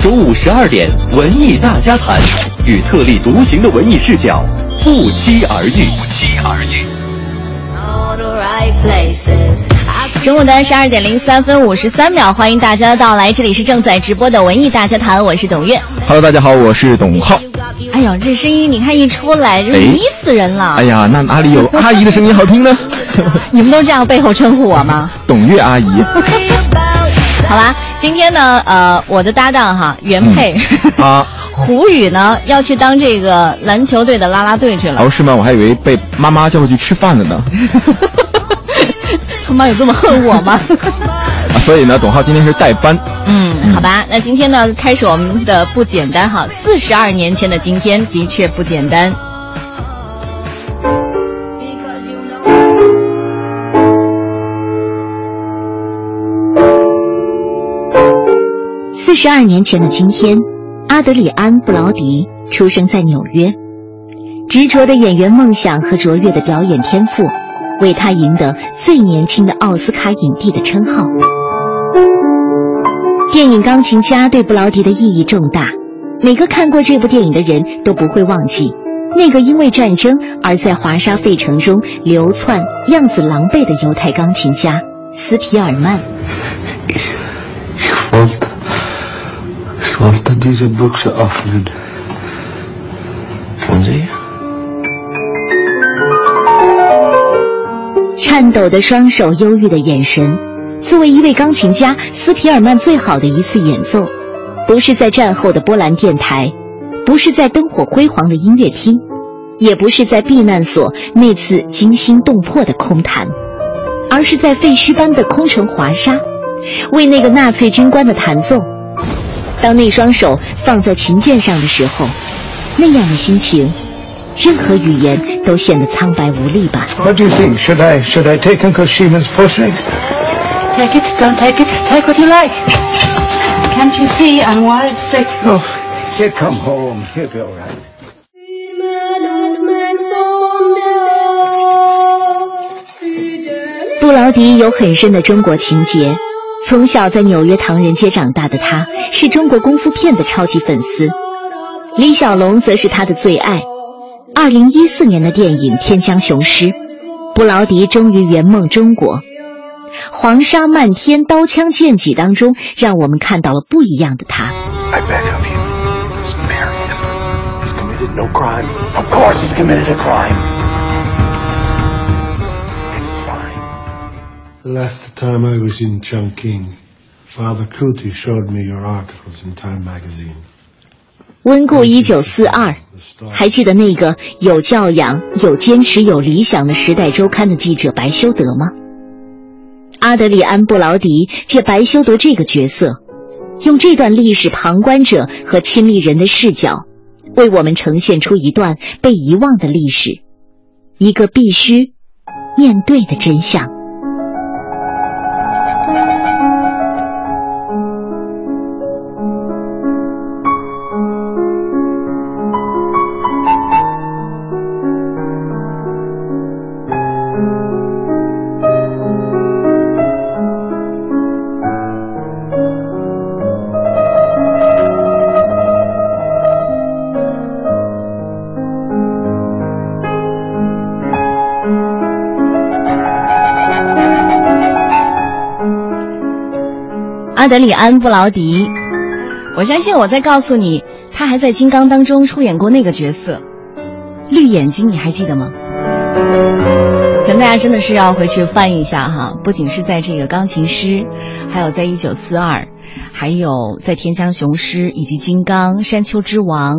[0.00, 2.18] 中午十二点，文艺大家谈，
[2.64, 4.42] 与特立独行的文艺视角
[4.82, 5.68] 不期而遇。
[5.68, 6.86] 不期而遇。
[10.22, 15.78] 中午的十二点零三分五十三秒，欢迎大家的到来，这里是正在直播的文艺大家谈，我是董月。
[16.06, 17.38] Hello，大家好，我是董浩。
[17.92, 20.76] 哎呦，这声音你看一出来就迷死人了。
[20.78, 22.76] 哎呀，那哪里有 阿姨的声音好听呢？
[23.52, 25.10] 你们都这样背后称呼我吗？
[25.26, 25.84] 董月阿姨。
[27.46, 30.56] 好吧，今天呢，呃，我的搭档哈原配、
[30.96, 35.02] 嗯、 啊，胡宇呢要去当这个篮球队的啦啦队去了。
[35.02, 35.36] 哦，是吗？
[35.36, 37.42] 我还以为被妈妈叫过去吃饭了呢。
[39.46, 40.58] 他妈有这么恨我吗？
[41.52, 42.98] 啊，所以呢，董浩今天是代班。
[43.26, 46.46] 嗯，好吧，那今天呢，开始我们的不简单哈。
[46.64, 49.14] 四十二年前的今天的确不简单。
[59.10, 60.38] 四十二年前的今天，
[60.86, 63.54] 阿德里安·布劳迪出生在纽约，
[64.48, 67.24] 执着的演员梦想和卓越的表演天赋，
[67.80, 71.06] 为他赢得最年轻的奥斯卡影帝的称号。
[73.32, 75.66] 电影《钢琴家》对布劳迪的意义重大，
[76.22, 78.72] 每个看过这部电影的人都不会忘记
[79.16, 86.00] 那个因为战争而在华沙费城中流窜、样子狼狈的犹太钢琴家斯皮尔曼。
[90.40, 91.64] Büchse öffnen.
[93.58, 94.04] Von Sie?
[98.16, 100.38] 颤抖的双手，忧郁的眼神。
[100.80, 104.06] 作为一位钢琴家，斯皮尔曼最好的一次演奏，
[104.66, 106.52] 不是在战后的波兰电台，
[107.04, 108.98] 不是在灯火辉煌的音乐厅，
[109.58, 113.28] 也不是在避难所那次惊心动魄的空谈，
[114.10, 116.18] 而是在废墟般的空城华沙，
[116.92, 118.64] 为那个纳粹军官的弹奏。
[119.62, 122.06] 当那双手放在琴键上的时候，
[122.76, 123.70] 那样的心情，
[124.36, 126.86] 任何语言都显得苍白无力吧。
[126.98, 127.58] What do you think?
[127.58, 129.74] Should I should I take Uncle Shimon's portrait?
[130.76, 132.52] Take it, don't take it, take what you like.
[133.74, 135.26] Can't you see I'm worried sick?
[135.44, 135.60] Oh,
[136.16, 137.02] he'll come home.
[137.14, 137.76] He'll be all right.
[144.00, 146.16] 布劳迪有很深的中国情结。
[146.66, 151.08] 从小在纽约唐人街长大的他，是中国功夫片的超级粉丝。
[151.96, 153.62] 李小龙则是他的最爱。
[154.34, 156.66] 二零一四年的电影《天将雄狮》，
[157.34, 159.20] 布劳迪终于圆梦中国。
[160.12, 164.52] 黄沙漫天，刀枪剑戟当中，让我们看到了不一样的他。
[164.92, 165.00] I
[174.62, 176.66] Last time I was in Chongqing,
[177.24, 180.34] Father Kuti showed me your articles in Time magazine.
[181.44, 182.76] 温故一九四二，
[183.30, 188.66] 还记得那个有教养、有坚持、有理想的《时代周刊》的记者白修德吗？
[189.98, 193.02] 阿德里安·布劳迪借白修德这个角色，
[193.62, 196.84] 用这段历史旁观者和亲历人的视角，
[197.34, 200.20] 为我们呈现出一段被遗忘的历史，
[200.98, 201.94] 一个必须
[202.58, 203.79] 面对的真相。
[237.50, 238.68] 德里安·布劳迪，
[239.56, 243.42] 我相信我在告诉你，他还在《金刚》当中出演过那个角色，
[244.30, 245.50] 绿眼睛，你还记得吗？
[247.26, 251.02] 可能大家真的是要回去翻一下哈，不仅是在这个钢琴师，
[251.48, 252.68] 还有在一九四二，
[253.12, 256.76] 还有在天枪雄狮以及金刚、山丘之王、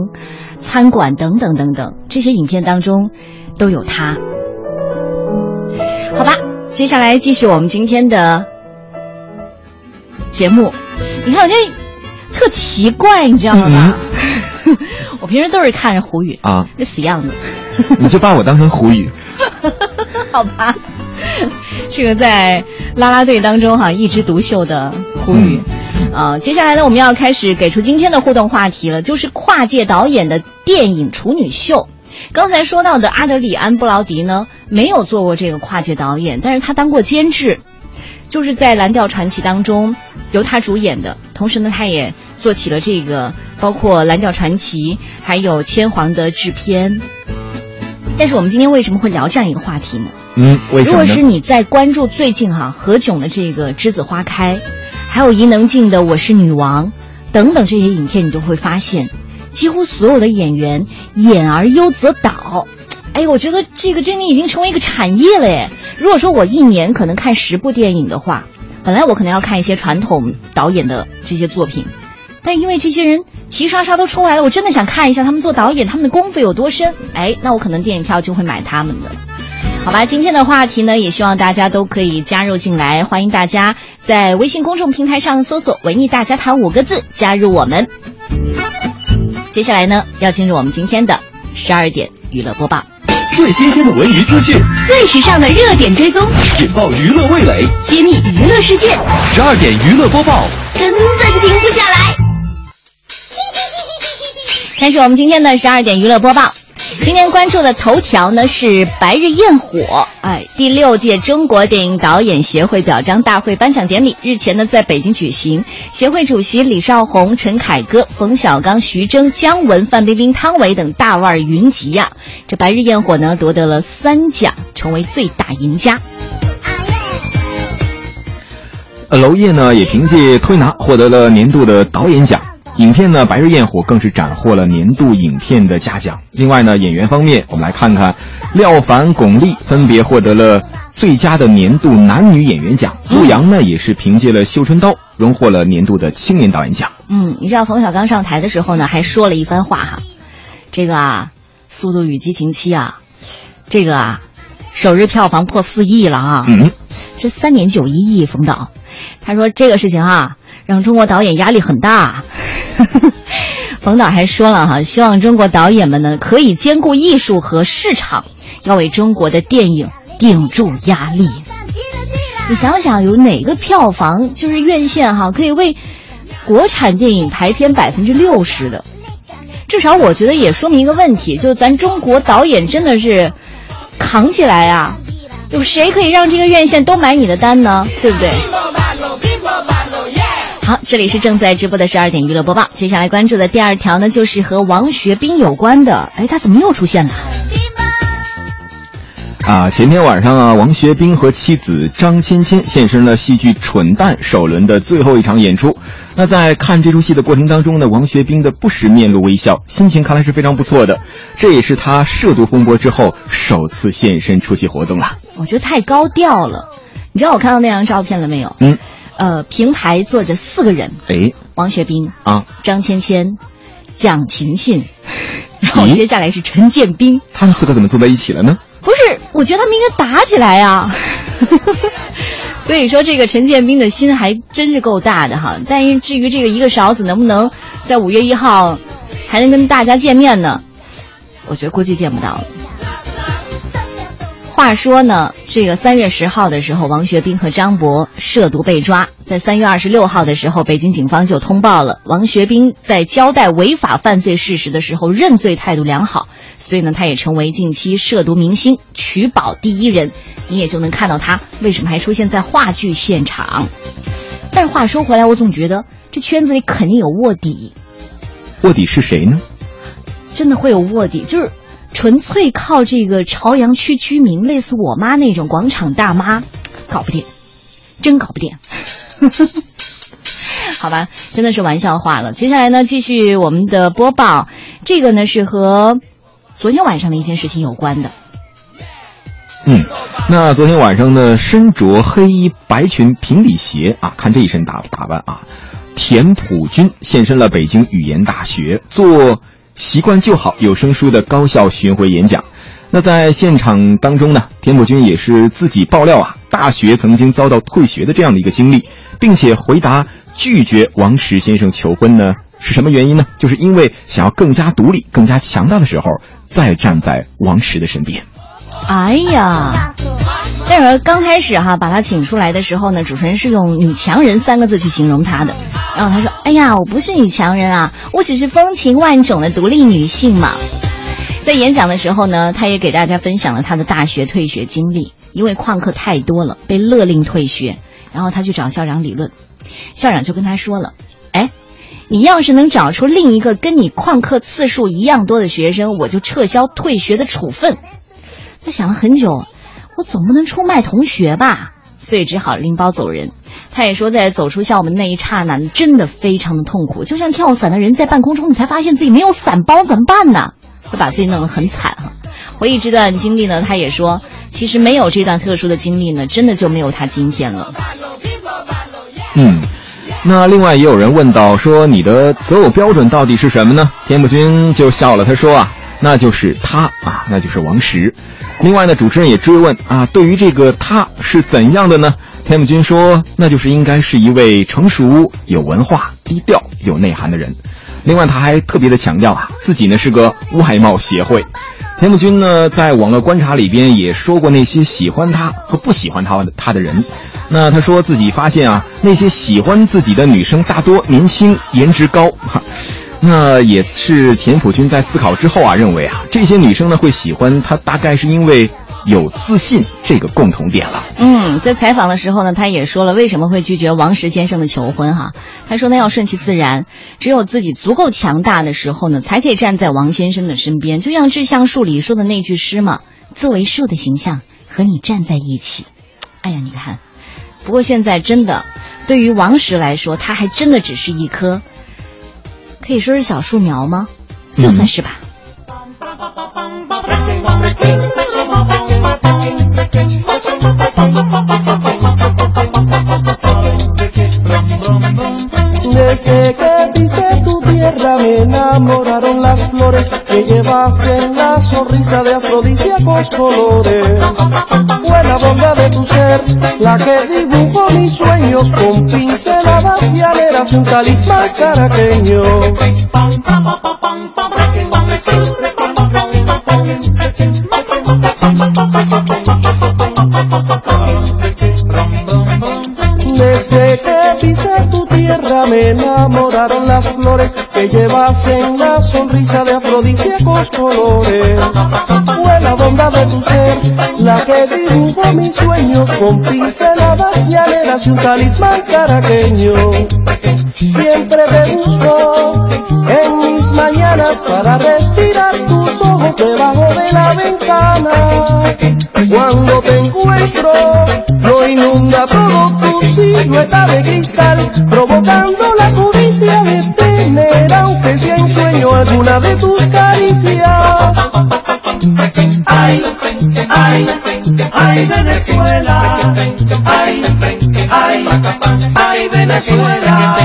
[0.55, 3.09] 餐馆等等等等这些影片当中
[3.57, 4.15] 都有他。
[6.15, 6.31] 好吧，
[6.69, 8.45] 接下来继续我们今天的
[10.31, 10.73] 节目。
[11.25, 11.53] 你看我这
[12.33, 13.95] 特奇怪，你知道吗？
[15.19, 17.33] 我平时都是看着胡宇啊，那死样子。
[17.99, 19.11] 你就把我当成胡宇。
[20.31, 20.73] 好吧，
[21.89, 22.63] 这个在
[22.95, 24.93] 啦啦队当中哈一枝独秀的
[25.25, 25.61] 胡宇。
[26.13, 31.87] 啊，接下来呢，我们要开始给出今天的互动话题了，就是跨界导演的电影处女秀。
[32.33, 37.61] 刚才说到的阿德里安·布劳迪呢，没有做过这个跨界导演，但是他当过监制，
[38.31, 39.95] 就是在《蓝调传奇》当中
[40.31, 41.17] 由他主演的。
[41.35, 47.01] 同时呢，他也做起了这个包括《蓝调传奇》还有《千皇》的制片。
[48.17, 50.05] 但是我们今天为什么会聊这样一个话题呢？
[50.35, 50.91] 嗯，为什么？
[50.91, 54.55] 如果是你在关注最近哈何炅的这个《栀子花开》。
[55.09, 56.87] 还有伊能静的《我是女王》
[57.33, 59.09] 等等这些影片，你都会发现，
[59.49, 60.85] 几乎所有的演员
[61.15, 62.65] 演而优则导。
[63.13, 65.69] 哎，我觉得这个真的已经成为一个产业了耶。
[65.97, 68.45] 如果说我一年可能看十部电影的话，
[68.83, 71.85] 本来我可能要看一些传统导演的这些作品，
[72.43, 76.95] 但因为这些人齐刷刷都出来了，我真的想看一下他们做导演他们的功夫有多深。
[77.13, 79.11] 哎，那我可能电影票就会买他们的。
[79.83, 87.87] 好吧，今天的话题呢，也希望大家都可以加入进来，欢迎大家在微信公众平台上搜索“文艺大家谈”五个字加入我们。
[89.49, 91.19] 接下来呢，要进入我们今天的
[91.53, 92.83] 十二点娱乐播报，
[93.35, 96.21] 最新鲜的文娱资讯，最时尚的热点追踪，
[96.59, 98.89] 引爆娱乐味蕾，揭秘娱乐世界。
[99.33, 100.47] 十二点娱乐播报，
[100.77, 101.01] 根本
[101.39, 102.15] 停不下来。
[104.79, 106.53] 开始我们今天的十二点娱乐播报。
[106.99, 108.65] 今天关注的头条呢是
[108.99, 109.79] 《白日焰火》。
[110.19, 115.63] 哎，第六届中国电影导演协会表彰大会颁奖典礼日前呢在北京举行。
[115.91, 122.11] 协会主席李少红、陈凯歌、冯小刚、徐峥、姜文、范冰冰、汤唯等大腕云集呀。
[122.47, 125.99] 这《白日焰火》呢夺得了三奖，成为最大赢家。
[129.09, 132.39] 娄烨呢也凭借《推拿》获得了年度的导演奖。
[132.81, 136.21] 影片呢，《白日焰火》更是斩获了年度影片的嘉奖。
[136.31, 138.15] 另外呢，演员方面，我们来看看，
[138.55, 142.97] 廖凡、巩俐分别获得了最佳的年度男女演员奖。
[143.11, 146.91] 陆阳呢，也是凭借了《绣春刀》荣获了年度的青年导演奖。
[147.07, 149.99] 嗯，你知道冯小刚上台的时候呢，还说了一番话哈，
[150.71, 151.31] 这个啊，
[151.71, 152.97] 《速度与激情七》啊，
[153.69, 154.21] 这个啊，
[154.73, 156.71] 首日票房破四亿了啊，嗯，
[157.19, 158.25] 是三点九一亿。
[158.25, 158.71] 冯导，
[159.21, 160.37] 他说这个事情啊，
[160.71, 162.23] 让中国导演压力很大。
[163.81, 168.23] 冯导还说了哈，希望中国导演们呢可以兼顾艺术和市场，
[168.63, 171.29] 要为中国的电影顶住压力。
[172.49, 175.75] 你想想，有哪个票房就是院线哈可以为
[176.45, 178.85] 国产电影排片百分之六十的？
[179.67, 183.33] 至少我觉得也说明一个问题，就咱中国导演真的是
[183.99, 184.95] 扛起来啊！
[185.49, 187.85] 有谁可以让这个院线都买你的单呢？
[188.01, 188.29] 对不对？
[190.63, 192.69] 好，这里是正在直播的十二点娱乐播报。
[192.73, 196.11] 接下来关注的第二条呢，就是和王学兵有关的。
[196.15, 197.11] 哎，他怎么又出现了？
[199.43, 205.75] 啊，前天晚上啊，王学兵和妻子张芊芊现身了戏剧《蠢蛋》首轮的最后一场演出。
[206.15, 210.99] 那在看这出戏的过程当中呢，王学兵的不时面露微笑，心情看来是非常不错的。
[211.35, 215.13] 这也是他涉毒风波之后首次现身出席活动了。
[215.37, 216.69] 我觉得太高调了。
[217.13, 218.55] 你知道我看到那张照片了没有？
[218.59, 218.77] 嗯。
[219.21, 223.37] 呃，平排坐着四个人，哎，王学兵啊，张芊芊，
[223.93, 224.85] 蒋勤勤，
[225.59, 228.57] 然后接下来是陈建斌，他们四个怎么坐在一起了呢？
[228.81, 230.91] 不是，我觉得他们应该打起来啊。
[232.65, 235.59] 所以说，这个陈建斌的心还真是够大的哈。
[235.67, 237.51] 但是至于这个一个勺子能不能
[237.85, 238.79] 在五月一号
[239.27, 240.63] 还能跟大家见面呢？
[241.45, 242.43] 我觉得估计见不到了。
[244.53, 249.07] 话说呢，这个三月十号的时候，王学兵和张博涉毒被抓。
[249.25, 256.27] 在三月二十六号的时候，北京警方就通报了王学兵在交代违法犯罪事实的时候认罪态度良好，
[256.59, 260.11] 所以呢，他也成为近期涉毒明星取保第一人。
[260.49, 263.67] 你也就能看到他为什么还出现在话剧现场。
[264.51, 267.73] 但是话说回来，我总觉得这圈子里肯定有卧底。
[268.63, 269.39] 卧底是谁呢？
[270.35, 271.49] 真的会有卧底，就是。
[271.93, 276.41] 纯粹靠这个朝阳区居民，类似我妈那种广场大妈，
[276.89, 277.25] 搞不定，
[278.01, 278.57] 真搞不定。
[280.79, 282.31] 好吧，真的是玩笑话了。
[282.33, 284.47] 接下来呢，继续我们的播报，
[284.83, 285.99] 这个呢是和
[286.59, 288.09] 昨天晚上的一件事情有关的。
[289.65, 289.85] 嗯，
[290.29, 295.41] 那昨天晚上呢，身着黑衣白裙平底鞋啊，看这一身打打扮啊，
[295.93, 299.41] 田朴珺现身了北京语言大学做。
[299.75, 302.43] 习惯就好有声书的高校巡回演讲，
[302.91, 308.85] 那在现场当中呢，田朴珺也是自己爆料啊，大学曾经遭到退学的这样的一个经历，
[309.19, 313.25] 并且回答拒绝王石先生求婚呢，是什么原因呢？
[313.39, 318.23] 就是因为想要更加独立、更加强大的时候，再站在王石的身边。
[318.87, 319.93] 哎呀，
[320.67, 325.53] 但是刚开始哈把他请出来的时候呢，主持人是用“女强人”三个字去形容她的。
[325.95, 330.51] 然后他说：“哎呀，我不是女强人啊，我只是风情万种的独立女性嘛。”
[331.43, 337.77] 在演讲的时候呢，他也给大家分享了他的大学退学经历，因为旷课太多了，被勒令退学。
[338.13, 339.31] 然后他去找校长理论，
[339.93, 340.93] 校长就跟他说了
[341.31, 341.49] ：“哎，
[342.09, 347.77] 你要是能找出另一个跟你旷课次数一样多的学生，我就撤销退学的处分。”
[348.63, 349.45] 他想了很久，
[349.97, 353.31] 我总不能出卖同学吧，所以只好拎包走人。
[353.73, 360.51] 他也说，在走出校门那一刹那，真的非常的痛苦，就像跳伞的人在半空中，你才发现自己没有伞包怎么办呢？
[360.83, 362.11] 会把自己弄得很惨哈。
[362.57, 367.73] 回忆这段经历呢，他也说，其实没有这段特殊的经历呢，真的就没有他今天了。
[369.35, 369.61] 嗯，
[370.23, 373.89] 那另外也有人问到说，你的择偶标准到底是什么呢？
[374.05, 378.13] 田朴珺就笑了，他说啊，那就是他啊，那就是王石。
[378.59, 382.13] 另外呢，主持人也追问啊，对于这个他是怎样的呢？
[382.43, 387.55] 田朴珺说，那就是应该是一位成熟、有文化、低调、有内涵的人。
[388.03, 391.45] 另外，他还特别的强调啊，自己呢是个外貌协会。
[391.99, 397.03] 田朴珺呢，在网络观察里边也说过那些喜欢他和不喜欢他的他的人。
[397.49, 402.31] 那他说自己发现啊，那些喜欢自己的女生大多年轻、颜值高。
[402.31, 402.63] 哈，
[403.21, 408.69] 那也是田朴珺在思考之后啊，认为啊，这些女生呢会喜欢他，大概是因为。
[409.03, 411.03] 有自信这个共同点了。
[411.17, 415.31] 嗯，在采访的时候呢，他也说了为什么会拒绝王石先生的求婚哈。
[415.67, 416.85] 他说呢要顺其自然，
[417.17, 420.99] 只有自己足够强大的时候呢，才可以站在王先生的身边。
[420.99, 422.99] 就像《志向树》里说的那句诗嘛
[423.33, 425.87] ：“作为树的形象和你站在一起。”
[426.41, 426.99] 哎呀，你看，
[427.65, 428.63] 不过现在真的，
[429.07, 431.63] 对于王石来说，他还真的只是一棵，
[432.85, 434.07] 可以说是小树苗吗？
[434.55, 435.11] 就算是吧。
[445.93, 446.53] Desde
[450.31, 454.07] que llevas en la sonrisa de afrodisíacos colores.
[454.07, 456.41] Fue la bondad de tu ser
[456.79, 462.41] la que dibujó mis sueños con pinceladas y un talismán caraqueño.
[473.33, 479.00] Desde que pisé tu tierra me enamoraron las flores que llevas en la
[479.41, 481.59] sonrisa de afrodisíacos colores.
[482.25, 483.77] Fue la bondad de tu ser
[484.19, 489.73] la que dibujó mis sueños con pinceladas llaneras y un talismán caraqueño.
[490.73, 498.75] Siempre te busco en mis mañanas para respirar tus ojos debajo de la ventana.
[499.29, 500.71] Cuando te encuentro,
[501.39, 506.81] lo inunda todo tu silueta de cristal, provocando la codicia de
[507.71, 510.67] aunque sea en sueño, alguna de tus caricias.
[512.65, 513.03] Ay,
[513.69, 514.07] ay,
[514.73, 516.33] ay, Venezuela,
[516.85, 517.23] ay,
[517.89, 518.25] ay,
[518.95, 520.37] ay, Venezuela.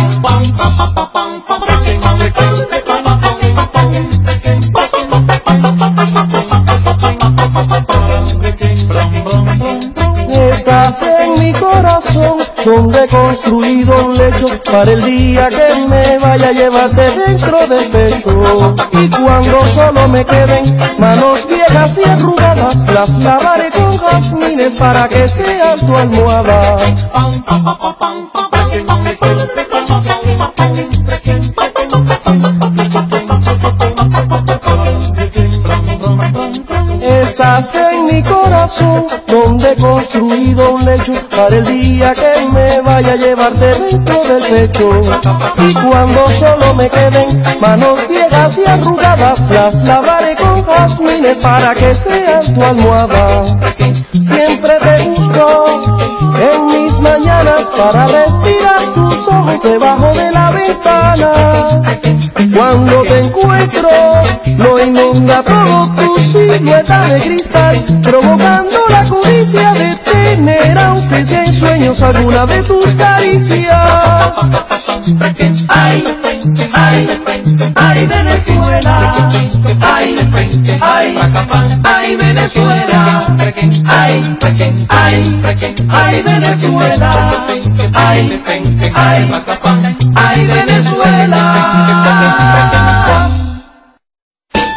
[10.29, 16.53] Estás en mi corazón, donde construido un lecho para el día que me vaya a
[16.53, 18.75] llevarte dentro del pecho.
[18.93, 25.29] Y cuando solo me queden manos viejas y arrugadas, las lavaré con jazmines para que
[25.29, 26.77] sean tu almohada.
[38.17, 43.75] Mi corazón, donde he construido un lecho para el día que me vaya a llevarte
[43.75, 45.01] dentro del pecho.
[45.59, 51.95] Y cuando solo me queden manos viejas y arrugadas, las lavaré con jazmines para que
[51.95, 53.45] sean tu almohada.
[54.13, 55.65] Siempre te busco
[56.41, 61.83] en mis mañanas para respirar tus ojos debajo de la ventana.
[62.55, 63.91] Cuando te encuentro,
[64.57, 67.83] lo inunda todo tu silueta de cristal,
[68.21, 73.77] provocando la codicia de tener, aunque sea en sueños, alguna de tus caricias.
[75.69, 76.05] Ay,
[76.73, 77.09] ay,
[77.75, 79.29] ay, Venezuela.
[79.81, 80.31] ay,
[80.81, 81.17] ay,
[81.85, 83.23] ay Venezuela,
[83.85, 84.37] ay,
[84.89, 85.43] ay,
[85.89, 87.11] ay Venezuela,
[87.93, 88.43] ay,
[88.95, 89.31] ay,
[90.15, 91.47] ay Venezuela。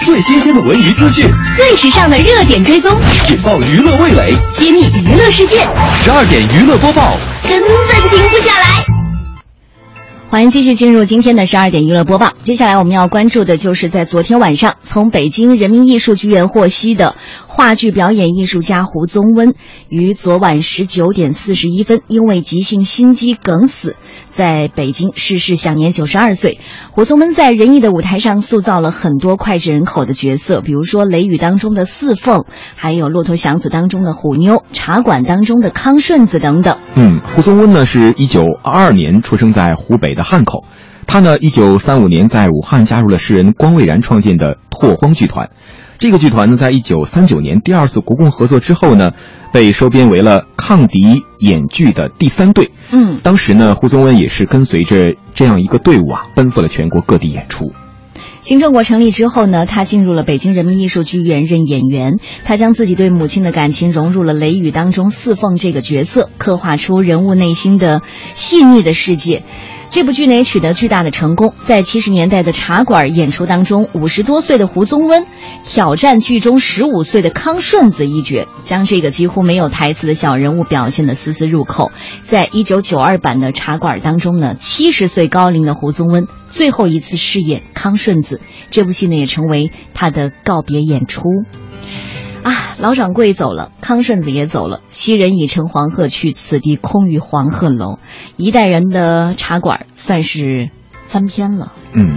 [0.10, 3.00] 最新鲜的文娱资讯，最时尚的热点追踪，
[3.30, 5.58] 引爆娱乐味蕾，揭秘娱乐世界。
[6.02, 7.16] 十二点娱乐播报，
[7.48, 8.99] 根本停不下来。
[10.32, 12.34] 欢迎继续进入今天的十二点娱乐播报。
[12.44, 17.16] 接下来我们要关注的就是在昨天晚上从北京人民艺术剧院获悉的
[17.48, 19.56] 话剧表演艺术家胡宗温
[19.90, 23.96] 于昨晚十九点四十一分因为急性心肌梗死，
[24.30, 26.60] 在北京逝世，享年九十二岁。
[26.92, 32.46] 胡宗温在仁义的舞台上塑造了很多脍炙人口的角色，比如说《雷雨》当中的四凤，
[32.76, 36.78] 还有《骆驼祥子》当中的虎妞，《茶馆》当中的康顺子等等。
[36.96, 40.66] 嗯，胡宗温呢是一九二二年出生在湖北的汉口，
[41.08, 45.50] 他呢一九三五年在武汉加入了诗人光未然创建的拓荒剧团。
[45.98, 49.12] 这个剧团呢，在一九三九年第二次国共合作之后呢，
[49.52, 52.72] 被收编为了抗敌演剧的第三队。
[52.92, 57.74] 嗯，当时呢，胡宗温也是跟随着这样一个队伍啊，奔赴了全国各地演出。
[58.40, 62.20] 新中国成立之后呢，他进入了北京人民艺术剧院任演员。
[62.46, 68.02] 他将自己对母亲的感情融入了《雷雨》当中四凤这个角色，刻画出人物内心的
[68.36, 69.44] 细腻的世界。
[69.92, 75.26] 这部剧呢也取得巨大的成功，在七十年代的茶馆演出当中，五十多岁的胡宗温
[75.64, 81.92] 挑战剧中十五岁的康顺子一角，将这个几乎没有台词的小人物表现得丝丝入扣。
[82.24, 91.24] 在一九九二版的茶馆当中呢，七十岁高龄的胡宗温最后一次饰演康顺子，这部戏呢也成为他的告别演出。
[92.44, 98.00] 啊，老掌柜走了，康顺子也走了，昔人已乘黄鹤去，此地空余黄鹤楼。
[98.38, 100.70] 一代人的茶馆算是
[101.08, 101.74] 翻篇了。
[101.94, 102.12] 嗯，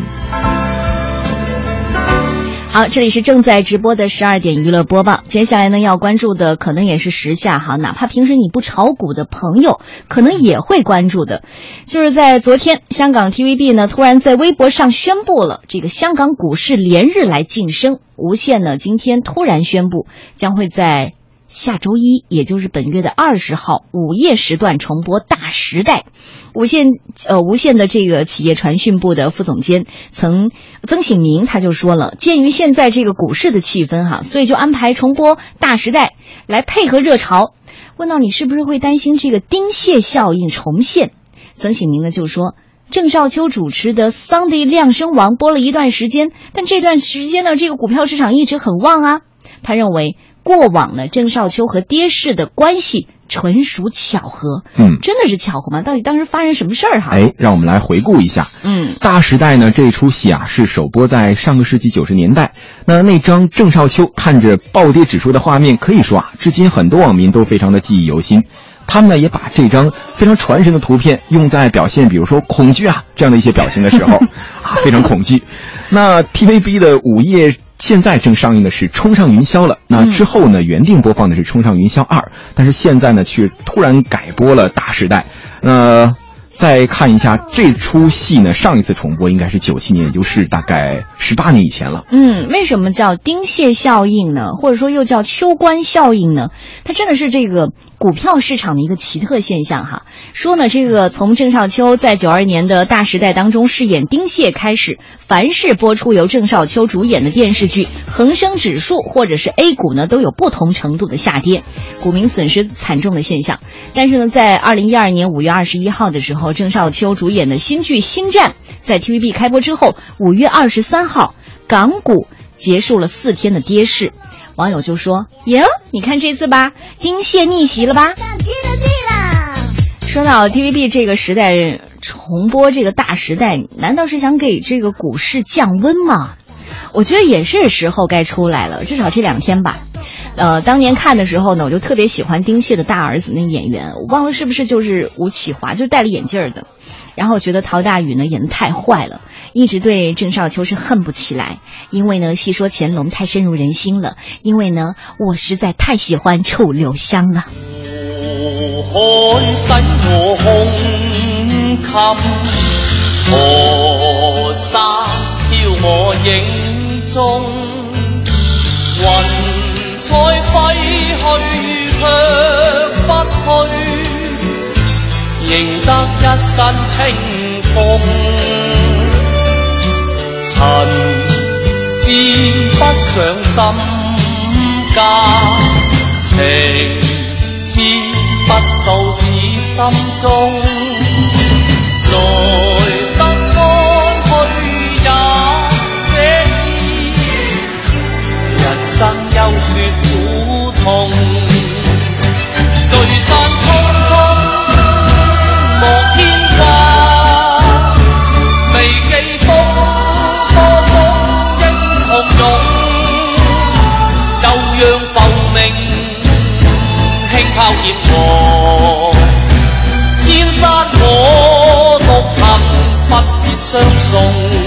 [2.72, 5.22] 好，这里是正在直播的十二点娱乐播报。
[5.28, 11.42] 接下来呢，要关注的可能也是时下哈，哪怕平时你不炒股的朋友，可能也会关注的，
[11.84, 17.98] 就是在昨天，香港 TVB 呢突然在微博上宣布了这个香港股市连日来晋升。
[18.16, 21.12] 无线呢今天突然宣布，将会在
[21.52, 26.06] 下周一，也就是本月的二十号午夜时段重播《大时代》。
[26.54, 26.86] 无线
[27.28, 30.50] 呃，无线的这个企业传讯部的副总监曾
[30.82, 36.06] 曾醒明他就说了，鉴于现在这个股市的气氛哈，所以就安排重播《大时代》
[36.46, 37.52] 来配合热潮。
[37.98, 41.12] 问到你是不是会担心这个丁蟹效应重现？
[41.54, 42.54] 曾醒明呢就说，
[42.90, 49.20] 郑少秋主持的《Sunday 亮声王》播了一段时间，但这段时间呢，这个股票市场一直很旺啊。
[49.62, 54.62] 他认为过往呢，郑少秋和跌势的关系纯属巧合。
[54.76, 55.82] 嗯，真的是巧合吗？
[55.82, 57.10] 到底当时发生什么事儿哈？
[57.12, 58.46] 哎，让我们来回顾一下。
[58.64, 62.52] 嗯，《大时代》呢这出戏啊是首播在上个世纪九十年代。
[62.84, 68.44] 那那张郑少秋看着暴跌指数的画面，可以说啊，至今很多网民都非常的记忆犹新。
[68.84, 74.16] 他们呢也把这张非常传神的图片用在表现，比如说恐惧啊这样的一些表情的时候，
[74.62, 75.42] 啊非常恐惧。
[75.88, 82.20] 那 TVB 的午夜现在正上映的是《冲上云霄》了，那之后呢原定播放的是《冲上云霄二》，
[82.54, 85.18] 但是现在呢却突然改播了《大时代》。
[85.62, 86.12] 那
[86.52, 92.04] 再看一下这出戏呢，上一次重播应该是九七年，也就是大概十八年以前了。
[92.10, 94.52] 嗯，为什么叫丁蟹效应呢？
[94.52, 96.50] 或者说又叫秋官效应呢？
[96.84, 100.06] 它真的是这个股票市场的一个奇特现象哈。
[100.32, 111.62] 说呢，这个从郑少秋在九二年的大时代当中饰演丁蟹开始，凡是播出由郑少秋主演的电视剧，恒生指数或者是 A 股呢，都有不同程度的下跌，
[112.02, 113.60] 股民损失惨重的现象。
[113.94, 118.50] 但是呢，在二零一二年五月二十一号的时候，郑少秋主演的新剧《星战》
[118.82, 121.36] 在 TVB 开播之后，五月二十三号，
[121.68, 124.12] 港股结束了四天的跌势。
[124.56, 128.14] 网友就说：“哟，你看这次吧，丁蟹逆袭了吧？”
[130.06, 136.34] 说到 TVB 这个时代重播这个大时代，难道是想给这个股市降温吗？
[136.92, 139.78] 我觉得也是时候该出来了，至少这两天吧。
[140.36, 146.66] 呃，当年看的时候呢，我就特别喜欢丁蟹的大儿子那演员，我忘了是不是就是吴启华，就戴了眼镜的。
[147.14, 149.20] 然后觉得陶大宇呢演的太坏了，
[149.52, 151.58] 一直对郑少秋是恨不起来，
[151.90, 157.44] 因为呢戏说乾隆太深入人心了，因为呢我实在太喜欢楚留香了。
[158.94, 158.98] 海
[159.54, 159.72] 使
[160.04, 160.44] 我胸
[161.82, 161.88] 襟，河
[164.54, 164.80] 山
[165.50, 167.42] 飘我影中，
[168.98, 169.00] 雲
[170.00, 170.52] 彩揮
[171.18, 171.20] 去
[171.98, 172.00] 卻
[173.06, 173.10] 不
[173.68, 173.72] 去，
[175.52, 175.88] 赢得
[176.18, 176.56] 一身
[176.88, 176.92] 清
[177.74, 177.76] 风。
[180.48, 180.54] 曾
[182.00, 182.04] 自
[182.74, 182.80] 上
[183.38, 183.52] 心
[184.88, 184.96] 间，
[186.22, 186.30] 情
[187.70, 187.76] 牵
[188.46, 188.50] 不
[188.86, 188.88] 到
[189.18, 189.20] 此
[189.60, 189.70] 心
[190.22, 190.22] 中，
[223.72, 224.61] 相送。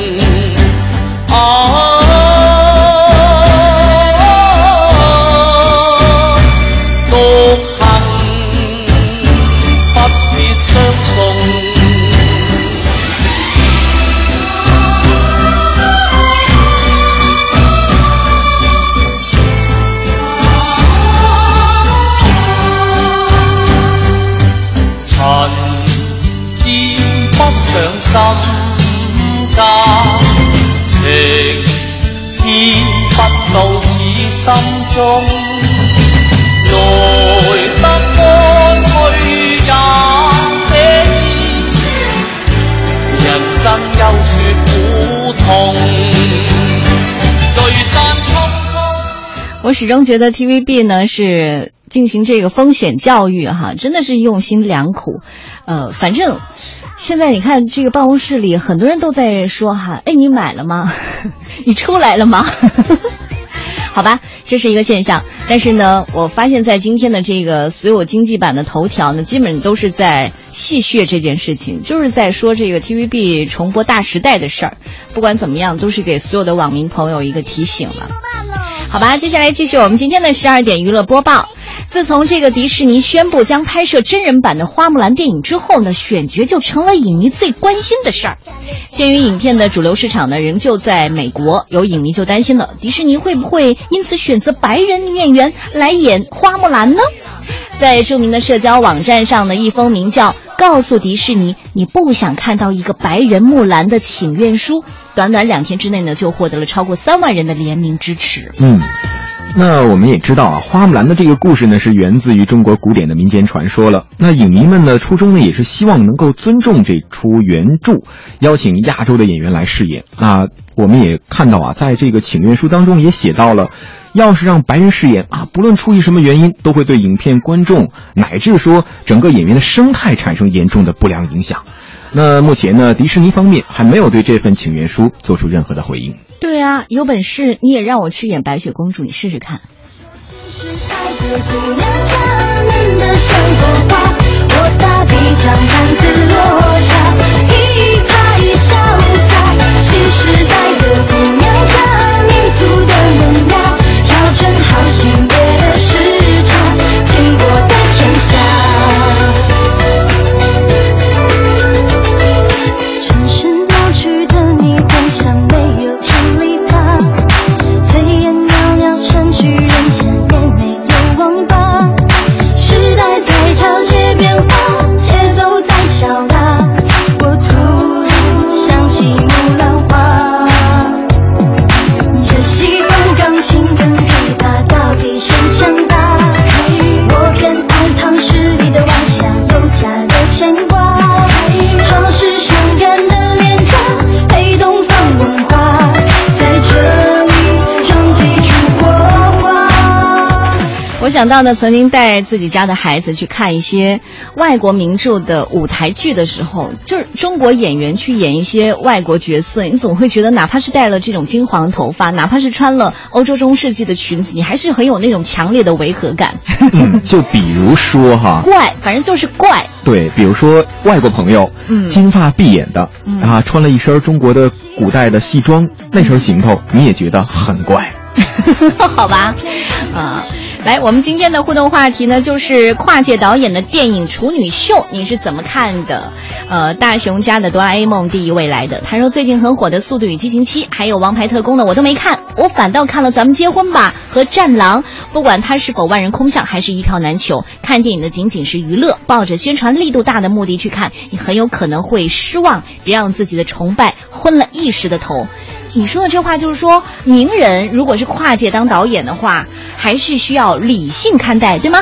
[49.86, 55.22] 仍觉得 TVB 呢是进行这个风险教育哈，真的是用心良苦。
[55.66, 56.40] 呃，反正
[56.98, 60.92] 现在你看这个办公室里很多人都在说哈，哎，你买了吗？
[61.66, 62.46] 你出来了嗎？
[63.94, 65.24] 好吧，这是一个现象。
[65.48, 74.78] 但是呢，我发现在今天的这个所有经济版的头条呢，基本都是在戏谑这件事情，就是在说这个 TVB 重播《大时代》的事儿。
[75.14, 78.10] 不管怎么样，都是给所有的网民朋友一个提醒了。
[78.96, 81.50] 好吧，接下来继续我们今天的十二点娱乐播报。
[81.90, 88.38] 自从这个迪士尼宣布将拍摄真人版的花木兰》电影之后呢，选角就成了影迷最关心的事儿。
[88.92, 97.02] 鉴于影片的主流市场呢仍旧在美国，有影迷就担心了，迪士尼会不会因此选择白人女演员来演花木兰呢？
[97.80, 104.84] 在著名的社交网站上呢，一封名叫“告诉迪士尼你不想看到一个白人木兰”的请愿书，
[105.14, 108.52] 短短两天之内呢，就获得了超过三万人的联名支持。
[108.60, 108.80] 嗯。
[109.58, 114.06] 那我们也知道啊，花木兰的这个故事呢，是源自于中国古典的民间传说了。
[114.18, 118.02] 那影迷们呢，初衷呢，也是希望能够尊重这出原著，
[118.40, 120.04] 邀请亚洲的演员来饰演。
[120.20, 123.70] 那我们也看到啊，在这个请愿书当中也写到了，
[124.16, 131.64] 要是让白人饰演啊，不论出于什么原因，都会对影片观众乃至说整个演员的生态产生严重的不良影响。
[132.14, 136.16] 那目前呢，迪士尼方面还没有对这份请愿书做出任何的回应。
[136.40, 139.60] 对啊，有本事你也让我去演白雪公主，你试试看。
[201.16, 204.02] 想到呢，曾经带自己家的孩子去看一些
[204.36, 216.36] 外国名著的舞台剧的时候，就是中国演员去演一些外国角色，你总会觉得，哪怕是戴了这种金黄头发，哪怕是穿了欧洲中世纪的裙子，你还是很有那种强烈的违和感。
[216.74, 219.66] 嗯， 就比如说哈，怪，反正就是怪。
[219.86, 227.90] 对，比如说外国朋友，嗯，金发碧眼的，嗯、啊，穿了一身中国的古代的戏装，那身行头你也觉得很怪。
[228.78, 229.34] 好吧，
[229.96, 230.22] 啊。
[230.66, 236.12] 来，我们今天的互动话题呢，就是跨界导演的电影《处女秀》，你是怎么看的？
[236.50, 244.82] 呃，大雄家的《哆啦 A 梦》第一位来的，他说最近很火的《速度与激情七》，还有《王牌特工》呢，我都没看，我反倒看了《咱们结婚吧》和《战狼》。
[245.14, 255.28] 不管它是否万人空巷，还是一票难求，看电影的仅仅是娱乐，抱着宣传力度大的目的去看，你很有可能会失望，别让自己的崇拜昏了一时的头。
[255.78, 261.80] 你说的这话就是说，名人如果是跨界当导演的话，还是需要理性看待，对吗？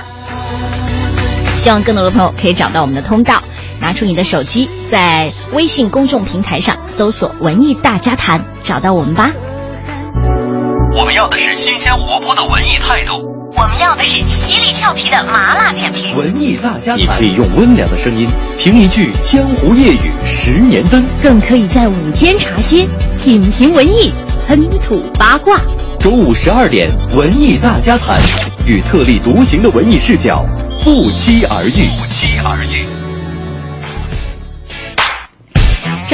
[1.59, 3.39] 希望更多的朋友可以找到我们的通道，
[3.79, 9.31] 拿出你的手机，在微信公众平台上搜索“文艺大家谈”，找到我们吧。
[10.97, 13.21] 我们要的是新鲜活泼的文艺态度，
[13.55, 16.17] 我们要的是犀利俏皮的麻辣点评。
[16.17, 18.27] 文艺大家谈，你可以用温良的声音
[18.57, 22.87] 评一句江湖夜雨十年灯，更可以在午间茶歇
[23.23, 24.11] 品评文艺，
[24.45, 25.57] 喷吐八卦。
[25.97, 28.21] 中午十二点，文艺大家谈，
[28.65, 30.45] 与特立独行的文艺视角
[30.83, 31.71] 不期而遇。
[31.71, 32.92] 不期而遇。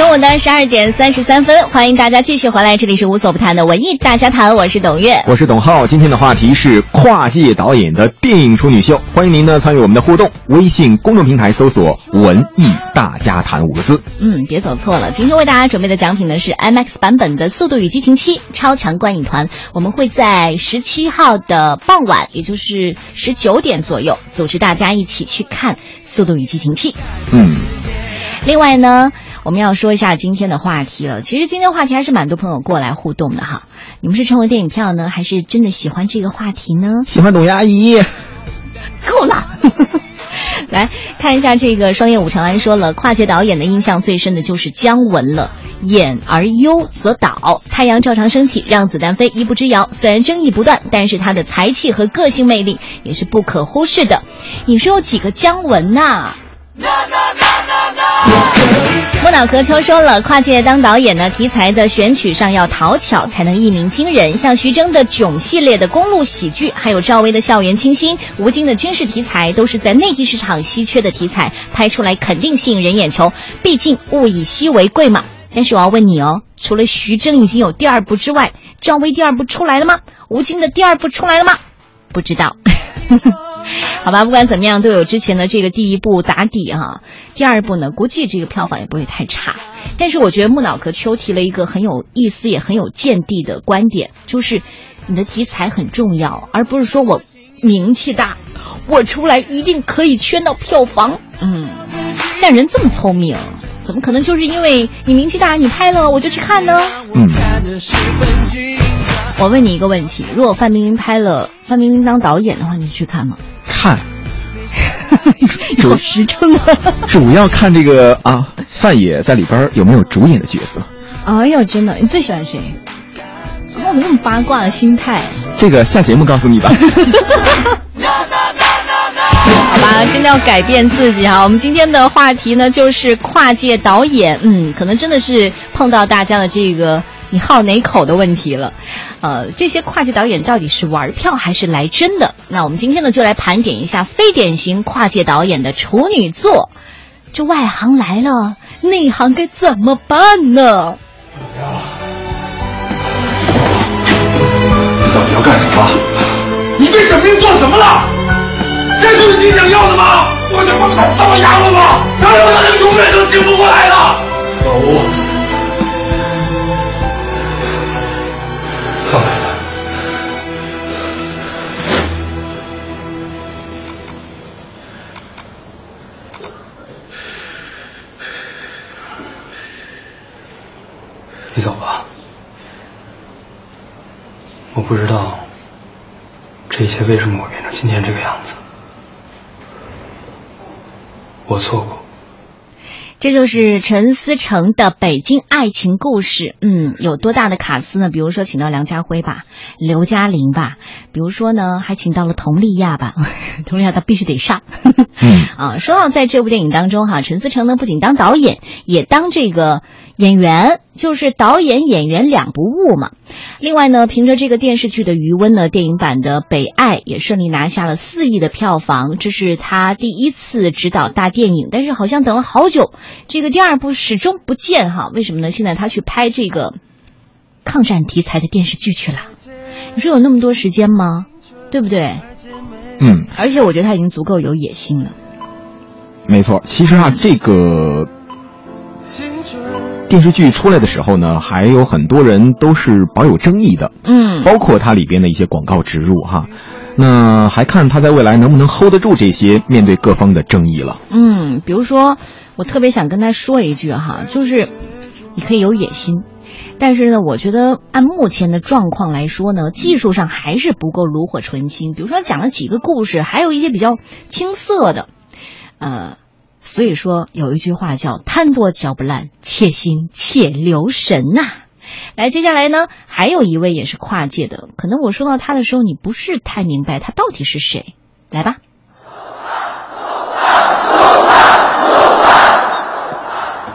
[0.00, 5.86] 中午的十二点三十三分，欢迎大家继续回来，这里是无所不谈的文艺大家谈，我是董月，我是董浩。
[5.86, 14.00] 今天的话题是跨界导演的电影处女秀，欢迎您呢参与我们的互动，微信公众平台搜索“文艺大家谈”五个字。
[14.18, 26.92] 嗯，别走错了，今天为大家准备的奖品呢是 IMAX 版本的《速度与激情七》超强观影团，我们会在十七号的傍晚，也就是十九点左右，组织大家一起去看《速度与激情七》。
[27.32, 27.54] 嗯，
[28.46, 29.10] 另外呢。
[29.42, 31.22] 我们要说一下今天的话题了。
[31.22, 33.62] 其实今天话题还是蛮多朋友过来互动的哈。
[34.00, 37.00] 你们是成为电影票呢，还是真的喜欢这个话题呢？
[37.06, 38.02] 喜欢董阿姨。
[39.08, 39.46] 够了。
[40.68, 45.50] 来看一下这个双叶武长安说了，跨界导演的印象最深的就是姜文了。
[45.82, 49.88] 演而优则导，太阳照常升起，让子弹飞，一步之遥。
[49.90, 54.22] 虽然争议不断，但是他的才气和个性魅力也是不可忽视的。
[54.66, 56.34] 你说有几个姜文呐？
[59.22, 64.36] 木脑壳秋收了，跨界当导演呢，题材的选取上要讨巧，才能一鸣惊人。
[64.36, 73.32] 像徐峥的囧系列的公路喜剧，还有赵薇的校园清新，吴京的军事题材，都是在内地市场稀缺的题材，拍出来肯定吸引人眼球。
[73.62, 75.24] 毕竟物以稀为贵嘛。
[75.54, 80.00] 但是我要问你哦，除了徐峥已经有第二部之外，赵薇第二部出来了吗？
[80.28, 81.58] 吴京的第二部出来了吗？
[82.12, 82.56] 不知道。
[84.02, 87.02] 好吧，不管怎么样，都有之前的这个第一部打底哈。
[87.40, 89.56] 第二部呢，估计这个票房也不会太差。
[89.96, 94.60] 但是我觉得木脑壳秋提了一个很有意思也很有见地的观点，就是
[95.06, 97.22] 你的题材很重要，而不是说我
[97.62, 98.36] 名气大，
[98.88, 101.18] 我出来一定可以圈到票房。
[101.40, 101.70] 嗯，
[102.34, 103.34] 像人这么聪明，
[103.84, 106.78] 怎么可能就是因为你名气大，你拍了我就去看呢？
[107.14, 107.26] 嗯。
[109.38, 113.38] 我问你一个问题：如果范冰冰拍了，范冰冰当导演的话，你去看吗？
[113.64, 113.98] 看，
[115.82, 116.78] 有实诚啊！
[117.06, 120.80] 主要看这个啊，范爷在里边有没有主演的角色？
[121.24, 122.60] 哎呦，真的，你最喜欢谁？
[123.68, 125.22] 怎么那么八卦的心态？
[125.56, 126.70] 这个下节目告诉你吧。
[129.42, 131.42] 好吧，真的要改变自己哈。
[131.42, 134.38] 我们今天的话题呢，就是跨界导演。
[134.42, 137.02] 嗯，可能真的是碰到大家的这个。
[137.32, 138.72] 你好哪口的问题了，
[139.20, 142.34] 呃，这些跨界导演到底是玩票还是来真的？
[142.48, 146.70] 那我们今天呢就来盘点一下非典型跨界导演的处女作。
[147.32, 150.96] 这外行来了，内行该怎么办呢？
[154.98, 155.86] 你到底要干什么？
[156.78, 158.02] 你对沈冰做什么了？
[159.00, 160.34] 这就是你想要的吗？
[160.52, 162.02] 我就把他糟压了吗？
[162.20, 164.20] 他他就永远都醒不过来了。
[164.64, 165.19] 老吴。
[184.90, 185.38] 不知道
[186.68, 188.54] 这一切为什么会变成今天这个样子，
[191.46, 192.02] 我错过。
[193.20, 196.44] 这就是陈思诚的《北京爱情故事》。
[196.60, 198.10] 嗯，有多大的卡司呢？
[198.10, 199.44] 比如说请到梁家辉吧，
[199.78, 200.74] 刘嘉玲吧，
[201.12, 203.14] 比如说呢还请到了佟丽娅吧，
[203.66, 204.62] 佟丽娅她必须得上。
[205.56, 209.82] 啊，说到在这部电影当中哈，陈思诚呢不仅当导演，也当这个。
[210.20, 213.12] 演员就是导演演员两不误嘛。
[213.58, 221.68] 另外呢，凭着这个电视剧的余温呢，电影版的《北爱》也顺利拿下了四亿的票房，这是他第一次执导大电影。
[221.70, 222.92] 但是好像等了好久，
[223.28, 225.10] 这个第二部始终不见哈。
[225.14, 225.50] 为什么呢？
[225.50, 226.74] 现在他去拍这个
[227.64, 229.20] 抗战题材的电视剧去了。
[229.94, 231.24] 你说有那么多时间吗？
[231.70, 232.18] 对不对？
[232.98, 233.24] 嗯。
[233.38, 235.12] 而且我觉得他已经足够有野心了。
[236.26, 238.06] 没错，其实啊，这个。
[240.10, 246.48] 电视剧出来的时候呢，还有很多人都是保有争议的，嗯，包括它里边的一些广告植入哈，
[246.96, 250.98] 那还看他在未来能不能 hold 得住这些面对各方的争议了。
[251.10, 252.16] 嗯，比如说，
[252.56, 254.68] 我特别想跟他说一句哈，就是
[255.36, 256.16] 你可以有野心，
[256.80, 261.92] 但是呢，我觉得按目前的状况来说呢，技术上还是不够炉火纯青。
[261.94, 263.96] 比如说讲了几个故事，还有一些比较
[264.28, 265.06] 青涩的，
[265.78, 266.16] 呃，
[266.62, 271.42] 所以说有一句话叫“贪多嚼不烂，且行且留神”呐。
[272.14, 277.94] 来，接下来呢，还有一位也是跨界的，可能我说到他的时候，你不是太明白他到底是谁。
[278.30, 278.56] 来吧。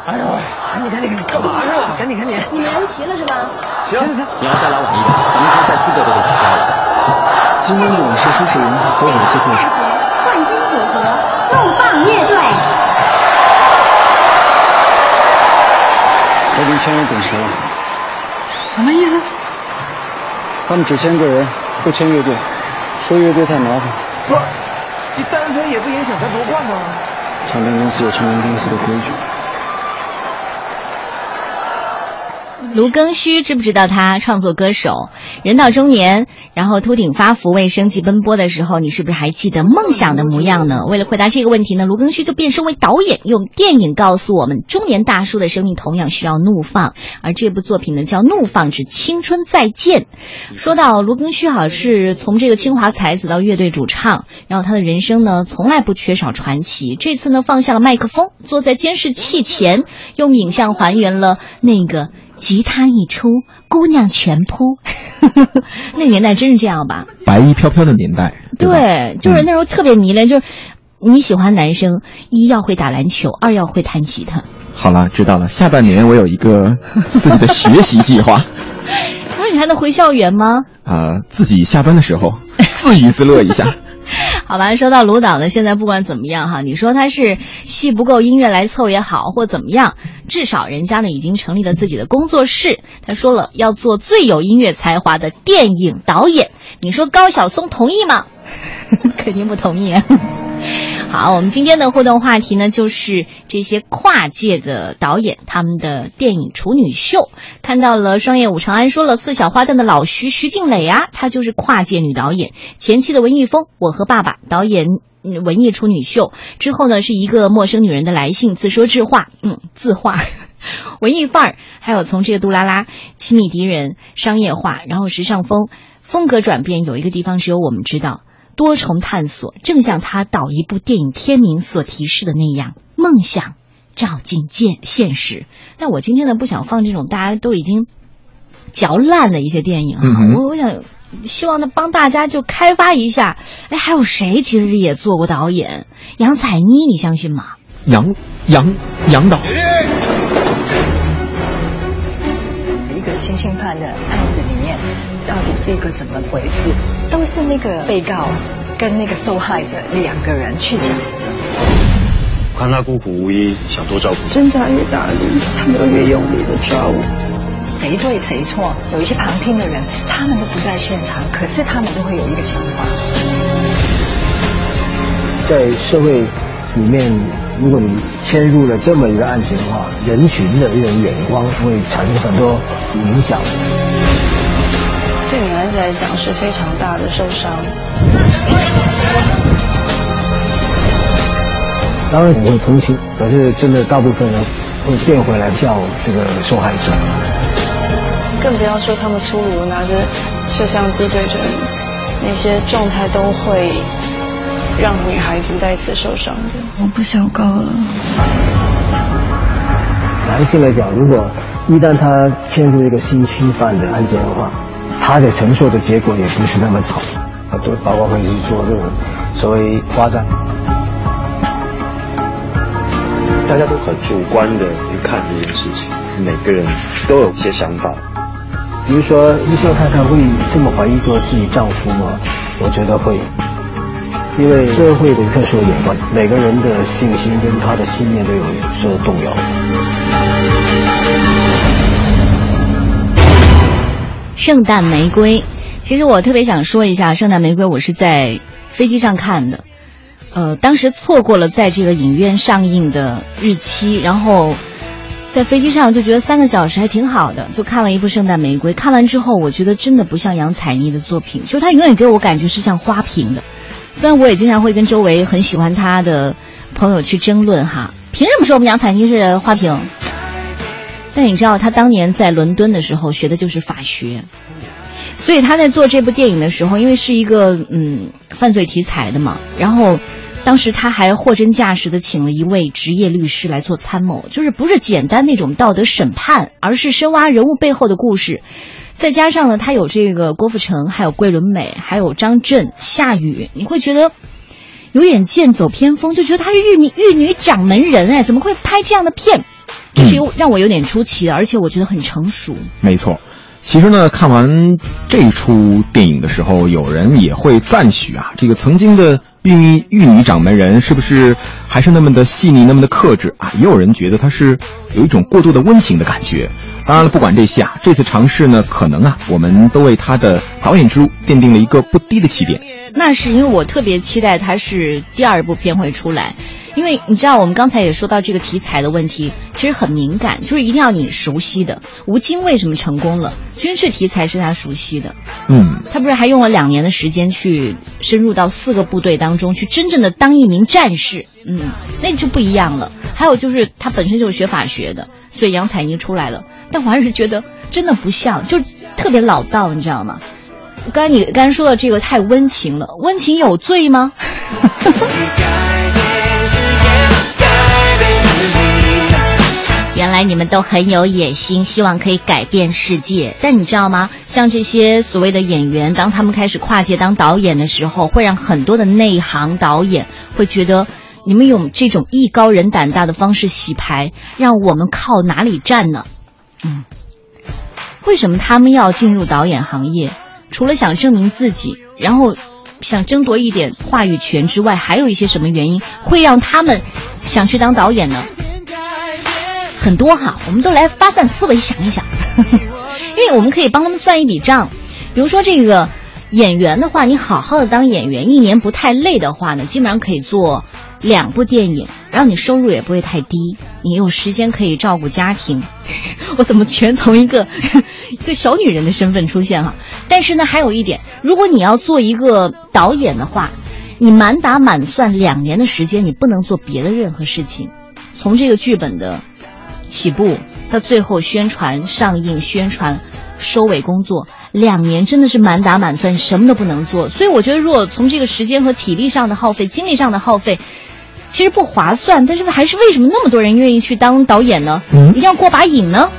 [0.08, 0.40] 哎呦喂，
[0.72, 1.98] 赶紧赶紧赶紧，干嘛去了？
[1.98, 2.38] 赶紧赶紧！
[2.52, 3.52] 你们来不及了是吧？
[3.90, 7.60] 行行行，你要再来晚一点，咱们参赛资格都得取消了。
[7.62, 8.66] 今天勇士输是赢，
[9.02, 9.46] 都有机会。
[10.24, 11.02] 冠军组合
[11.52, 12.75] 怒放乐队。
[16.66, 17.44] 已经签约滚石了。
[18.76, 19.22] 什么意思？
[20.68, 21.48] 他们只签个人，
[21.84, 22.34] 不签乐队，
[23.00, 23.82] 说乐队太麻烦。
[24.28, 24.36] 不，
[25.16, 26.72] 你单飞也不影响咱夺冠吗。
[27.52, 29.12] 唱片公司有唱片公司的规矩。
[32.76, 35.08] 卢庚戌知不知道他创作歌手，
[35.44, 40.82] 人到中年，然后秃顶发福为生计奔波的时候，你是不是还记得梦想的模样呢？
[40.86, 46.96] 为了回答这个问题呢，卢庚戌就变身为导演，用电影告诉我们，中年大叔的生命同样需要怒放。
[47.22, 50.02] 而这部作品呢，叫《怒放之青春再见》。
[50.58, 56.98] 说到卢庚戌，好是从这个清华才子到乐队主唱，然后他的人生呢，从来不缺少传奇。
[57.00, 59.86] 这次呢，放下了麦克风，坐在监视器前，
[60.18, 62.10] 用影像还原了那个。
[62.36, 63.28] 吉他一出，
[63.68, 64.78] 姑娘全扑。
[65.98, 67.08] 那年代真是这样吧？
[67.26, 70.46] 白衣飘飘的年代，对，就是那时候特别迷恋，就是
[71.00, 74.44] 你喜欢男生，一要会打篮球，二要会弹吉他。
[74.74, 75.48] 好了，知道了。
[75.48, 76.78] 下半年我有一个
[77.12, 78.44] 自己的学习计划。
[79.40, 80.66] 那你还能回校园吗？
[80.84, 83.74] 啊，自己下班的时候自娱自乐一下。
[84.48, 89.96] 好吧，说到卢导呢，现在不管怎么样哈，你说他是戏不够，音乐来凑也好，或怎么样，
[90.28, 92.80] 至少人家呢已经成立了自己的工作室。
[93.02, 98.28] 他说了要做最有音乐才华的电影导演，你说高晓松同意吗？
[99.18, 99.96] 肯定不同意。
[101.18, 107.30] 好，我们今天的互动话题呢，就是这些跨界的导演他们的电影处女秀。
[107.62, 112.52] 看到了双叶武长安说了四小花旦的老徐徐静蕾啊，她就是跨界女导演。
[112.80, 114.88] 前期的文艺风，我和爸爸导演
[115.22, 120.20] 文艺处女秀之后呢，是一个陌生女人的来信，自说自话，嗯，自话，
[121.00, 125.70] 文艺范儿，还有从这个杜拉拉亲密敌人商业化，然后时尚风
[126.02, 128.24] 风格转变，有一个地方只有我们知道。
[128.56, 133.56] 多重探索，正像他导一部电影片名所提示的那样，梦想
[133.96, 135.46] 照进现现实。
[135.78, 137.88] 但我今天呢，不想放这种大家都已经
[138.72, 140.04] 嚼烂的一些电影啊，
[140.36, 140.84] 我我想
[141.24, 143.38] 希望呢帮大家就开发一下。
[143.70, 145.88] 哎，还有谁其实也做过导演？
[146.18, 147.56] 杨采妮，你相信吗？
[147.86, 148.16] 杨
[148.48, 148.76] 杨
[149.10, 149.40] 杨导。
[152.96, 153.94] 一个性侵犯的。
[155.28, 156.70] 到底是一个怎么回事？
[157.12, 158.28] 都是那个被告
[158.78, 160.96] 跟那个受害者两个人去讲。
[162.58, 164.34] 看他孤苦无依，想多照顾。
[164.34, 165.14] 挣扎越大力，
[165.58, 167.02] 他们越用力的抓我。
[167.80, 168.74] 谁对谁错？
[168.94, 172.86] 有一些旁听的人，他们都不在现场，可是他们都会有一个想法。
[175.50, 176.22] 在社会
[176.76, 177.04] 里面，
[177.62, 177.90] 如果你
[178.24, 182.60] 牵入了这么一个案子的话，人群的一种眼光会产生很多
[182.94, 183.38] 影响。
[185.66, 187.52] 孩子来讲是非常大的受伤。
[192.12, 194.40] 当然我会同情，可是真的大部分人
[194.86, 196.92] 会变回来叫这个受害者。
[198.44, 199.96] 更不要说他们粗鲁拿着
[200.48, 203.72] 摄像机对着你，那些状态都会
[204.80, 206.62] 让女孩子再次受伤的。
[206.80, 207.74] 我不想告了。
[210.28, 211.28] 男性来讲，如果
[211.70, 214.52] 一旦他陷入一个性侵犯的案件的话，
[215.08, 217.00] 他的承受的结果也不是那么好，
[217.52, 218.92] 啊，对包括会去做这种
[219.36, 220.26] 所谓夸张。
[223.48, 225.88] 大家都很主观的去看这件事情，
[226.26, 226.66] 每个人
[227.08, 227.94] 都有一些想法。
[228.88, 230.18] 比如说，医生太太会
[230.52, 232.12] 这么怀疑过自己丈夫吗？
[232.60, 233.20] 我觉得会，
[234.40, 238.42] 因为社会的特殊眼光，每个人的信心跟他的信念都有
[238.74, 239.32] 所动摇。
[244.36, 245.44] 圣诞玫瑰，
[245.82, 249.64] 其实我特别想说一下，圣诞玫瑰我是在飞机上看的，
[250.34, 254.54] 呃，当时错过了在这个影院上映的日期，然后
[255.32, 258.74] 在飞机上就觉得三个小时还挺好的，就看了一部圣诞玫瑰。
[258.74, 263.44] 看完之后，我觉得真的不像杨采妮的作品，就她永远给我感觉是像花瓶的。
[263.96, 266.36] 虽然我也经常会跟周围很喜欢她的
[266.76, 269.80] 朋友去争论哈，凭什么说我们杨采妮是花瓶？
[271.16, 274.26] 但你知道，他当年在伦敦的时候学的就是法学，
[275.16, 279.98] 所以他在做这部电影的时候，因为是一个嗯犯罪题材的嘛，然后
[280.44, 288.42] 当时他还货真价实的请了一位职业律师来做参谋，就是不是简单那种道德审判，而是深挖人物背后的故事。
[288.94, 294.12] 再加上呢，他有这个郭富城，还有桂纶镁，还有张震、夏雨，你会觉得
[294.92, 299.44] 有点剑走偏锋，就觉得他是玉女玉女掌门人哎，怎么会拍这样的片？
[299.96, 302.56] 这是有让我有点出奇的，而且我觉得很成熟。
[302.82, 303.20] 没错，
[303.62, 304.78] 其实呢，看完
[305.08, 311.36] 这出电影的时候，有人也会赞许啊，这个曾经的玉女玉女掌门人是不是
[311.68, 313.54] 还是那么的细腻，那么的克制啊？
[313.58, 314.60] 也有人觉得他是
[314.96, 316.50] 有一种过度的温情的感觉。
[316.86, 322.62] 当然了，不管这些啊，这次尝试呢，可能啊，我们都为他的导演之路奠定了一个不低的起点。
[322.94, 326.36] 那是因为我特别期待他是第二部片会出来。
[326.76, 331.82] 因为你知道，我们刚才也说到这个题材的问题，其实很敏感，就是一定要你熟悉的。
[332.06, 333.34] 吴京为什么成功了？
[333.58, 335.16] 军事题材是他熟悉的，
[335.48, 341.62] 嗯，他不是还用了两年的时间去深入到四个部队当中去，真正的当一名战士，嗯，
[342.02, 342.92] 那就不一样了。
[343.16, 348.60] 还有就是他本身就是学法学的，所以杨采妮出来了，但我还是觉得真的不像，就
[348.98, 350.20] 特别老道，你知道吗？
[350.94, 354.12] 刚才你刚才说的这个太温情了，温情有罪吗？
[360.16, 363.36] 来你们都很有野心，希望可以改变世界。
[363.42, 364.10] 但你知道吗？
[364.28, 370.08] 像这些所谓的演员，当他们开始跨界当导演的时候，会让很多的内行导演
[370.38, 370.88] 会觉得，
[371.28, 376.06] 你们用这种艺高人胆大的方式洗牌，让我们靠哪里站呢？
[376.64, 376.86] 嗯，
[378.06, 380.12] 为什么他们要进入导演行业？
[380.50, 382.38] 除了想证明自己，然后
[382.80, 386.82] 想争夺一点话语权之外，还有一些什么原因会让他们
[387.26, 388.24] 想去当导演呢？
[389.86, 392.04] 很多哈，我们都来发散思维想一想，
[392.42, 394.72] 因为我们可以帮他们算一笔账。
[395.14, 395.90] 比如说这个
[396.32, 400.66] 演员的话，你好好的当演员，一年不太累的话呢，基本上可以做
[401.02, 405.62] 两部电影，然后你收入也不会太低，你有时间可以照顾家庭。
[406.38, 407.48] 我怎么全从一个
[408.10, 409.76] 一个小女人的身份出现哈？
[410.10, 413.52] 但是呢，还有一点，如果你要做一个导演的话，
[414.00, 417.70] 你满打满算两年的时间，你不能做别的任何事情，
[418.18, 419.20] 从这个剧本的。
[419.96, 420.38] 起步
[420.70, 423.00] 到最后宣传上映、宣传
[423.38, 427.08] 收尾工作，两年真的是满打满算，什么都不能做。
[427.08, 430.60] 所以我觉得，如果从这个时间和体力上的耗费、精力上的耗费，
[431.30, 432.26] 其实不划算。
[432.26, 434.82] 但是还是为什么那么多人愿意去当导演呢？
[435.12, 436.12] 一定要过把瘾呢？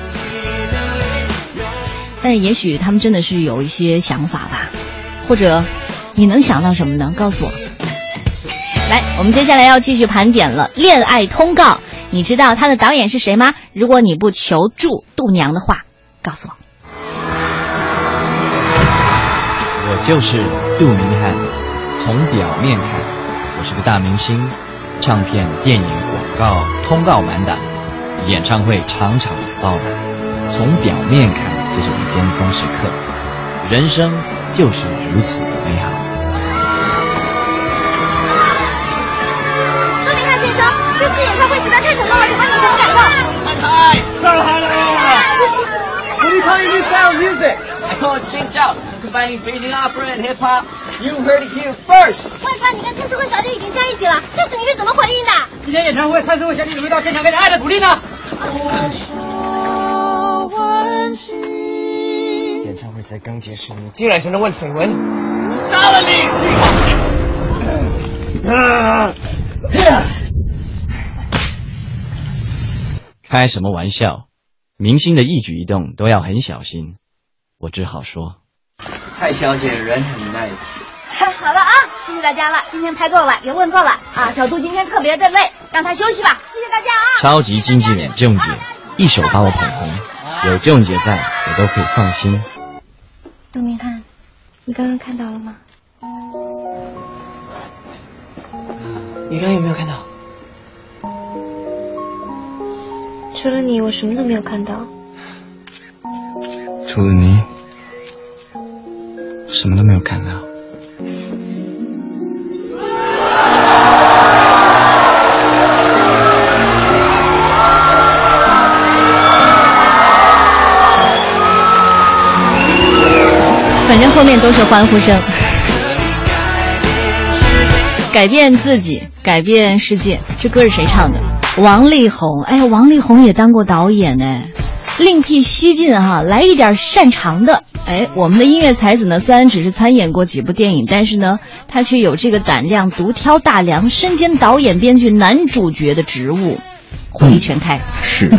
[2.23, 4.71] 但是也许他们真的是有一些想法吧，
[5.29, 5.63] 或者
[6.15, 7.13] 你能想到什么呢？
[7.15, 7.53] 告诉我。
[8.91, 11.65] 来，我们接下来要继续盘点了，《恋爱通告》。
[12.11, 13.55] 你知道他的导演是谁吗？
[13.73, 15.85] 如果你不求助度娘的话，
[16.23, 16.55] 告诉我。
[19.89, 20.43] 我就是
[20.79, 21.35] 杜明翰。
[21.99, 23.01] 从表面看，
[23.59, 24.49] 我是个大明星，
[25.01, 27.59] 唱片、电影、广告通告满档，
[28.29, 30.49] 演唱会场场爆满。
[30.49, 32.89] 从表面看，这是我的巅峰时刻。
[33.71, 34.13] 人生
[34.55, 36.16] 就是如此美好。
[43.57, 43.63] 受？
[43.63, 44.67] 太上海了
[46.47, 47.57] ！What you new style music?
[47.89, 50.65] I call it synced out, combining Beijing opera and hip hop.
[51.01, 52.29] You heard it here first.
[52.43, 55.31] 万川，你跟蔡思慧小姐已经在一起了，这次你是怎么回应的？
[55.65, 57.99] 今天演唱会，蔡思慧小姐怎么到现场为了爱的鼓励呢？
[58.39, 58.47] 我
[60.49, 60.67] 说
[62.65, 64.97] 演唱会才刚结束，你竟然在那问绯闻？
[65.51, 66.29] 杀了你！
[73.29, 74.29] 开什么玩笑？
[74.77, 76.97] 明星的一举一动都要很小心。
[77.59, 78.37] 我只好说，
[79.11, 80.85] 蔡小姐人很 nice。
[81.09, 81.73] 好了啊，
[82.07, 84.31] 谢谢大家了，今天拍够了，别问够了啊。
[84.31, 86.41] 小杜今天特别的累，让他休息吧。
[86.53, 87.07] 谢谢大家啊。
[87.21, 88.45] 超级经纪人郑姐
[88.97, 92.41] 一手把我捧红，有郑姐在，我都可以放心。
[93.53, 94.05] 杜明翰，
[94.65, 95.57] 你刚刚看到了吗？
[99.29, 99.95] 你刚刚有没有看到？
[103.39, 104.75] 除了你，我什么都没有看到。
[106.89, 107.39] 除了你，
[109.47, 110.31] 什么都没有看到。
[123.87, 125.15] 反正后面都是欢呼声。
[128.15, 131.21] 改变自己，改变世界，这歌是谁唱的？
[131.57, 134.43] 王力宏，哎呀，王力宏也当过导演呢。
[134.99, 137.63] 另辟蹊径哈，来一点擅长的。
[137.87, 146.59] 哎，我们的音乐才子呢，虽然只是参演过几部电影，但是呢，他却有这个胆量，独挑大梁，身兼导演、编剧、男主角的职务，
[147.11, 147.81] 火力全开。
[148.03, 148.31] 是。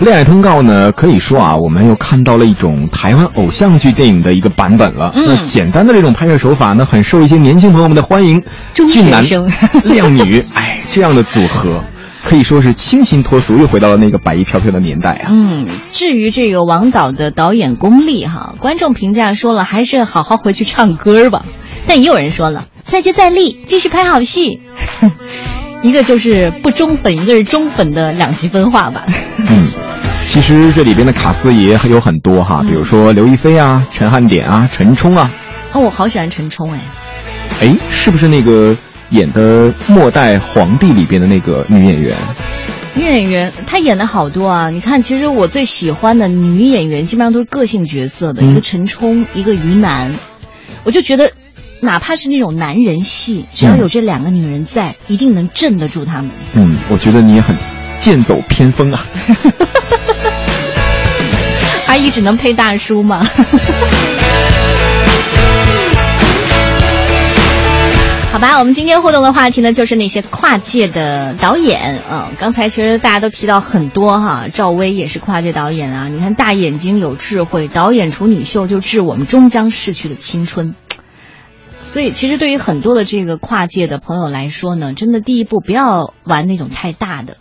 [0.00, 5.10] 恋爱通告呢，可以说啊，我们又看到了一种台湾偶像剧电影的一个版本了。
[5.14, 8.42] 嗯那简单的这种拍摄手法呢，很受一些年轻朋友们的欢迎。
[8.74, 9.50] 中俊男生
[9.84, 11.82] 靓女，哎，这样的组合
[12.24, 15.26] 可以说是清新脱俗，又回到了那个白衣飘飘的年代啊。
[15.30, 21.44] 嗯，至于这个王导的导演功力哈，观众评价说了，还是好好回去唱歌吧。
[21.86, 24.60] 但也有人说了，再接再厉，继续拍好戏。
[25.82, 29.04] 一个就是不忠粉，一个是忠粉的两极分化吧。
[29.38, 29.66] 嗯，
[30.28, 35.28] 其实这里边的卡司也有很多哈，比如说刘亦菲啊、陈汉典啊、陈冲啊。
[35.72, 36.80] 哦，我好喜欢陈冲哎。
[37.60, 38.76] 哎，是不是那个
[39.12, 42.16] 演的《末代皇帝》里边的那个女演员？
[42.94, 44.70] 女演员她演的好多啊！
[44.70, 50.12] 你看，其实我最喜欢的女演员基本上都是个性角色的，嗯一个陈冲，一个于南，
[50.84, 51.32] 我就觉得。
[51.84, 56.30] 哪怕是那种男人戏，只要有这两个女人在，一定能镇得住他们。
[56.54, 57.56] 嗯，我觉得你也很
[57.98, 59.04] 剑走偏锋啊。
[61.88, 63.26] 阿姨只能配大叔吗？
[68.42, 72.00] 吧，我们今天互动的话题呢，就是那些跨界的导演。
[72.10, 76.08] 嗯，刚才其实大家都提到很多哈，赵薇也是跨界导演啊。
[76.08, 80.74] 你看大眼睛有智慧，导演处女秀就致我们终将逝去的青春。
[81.84, 87.36] 所以，其实对于很多的这个跨界的朋友来说呢，真的第一步不要玩那种太大的，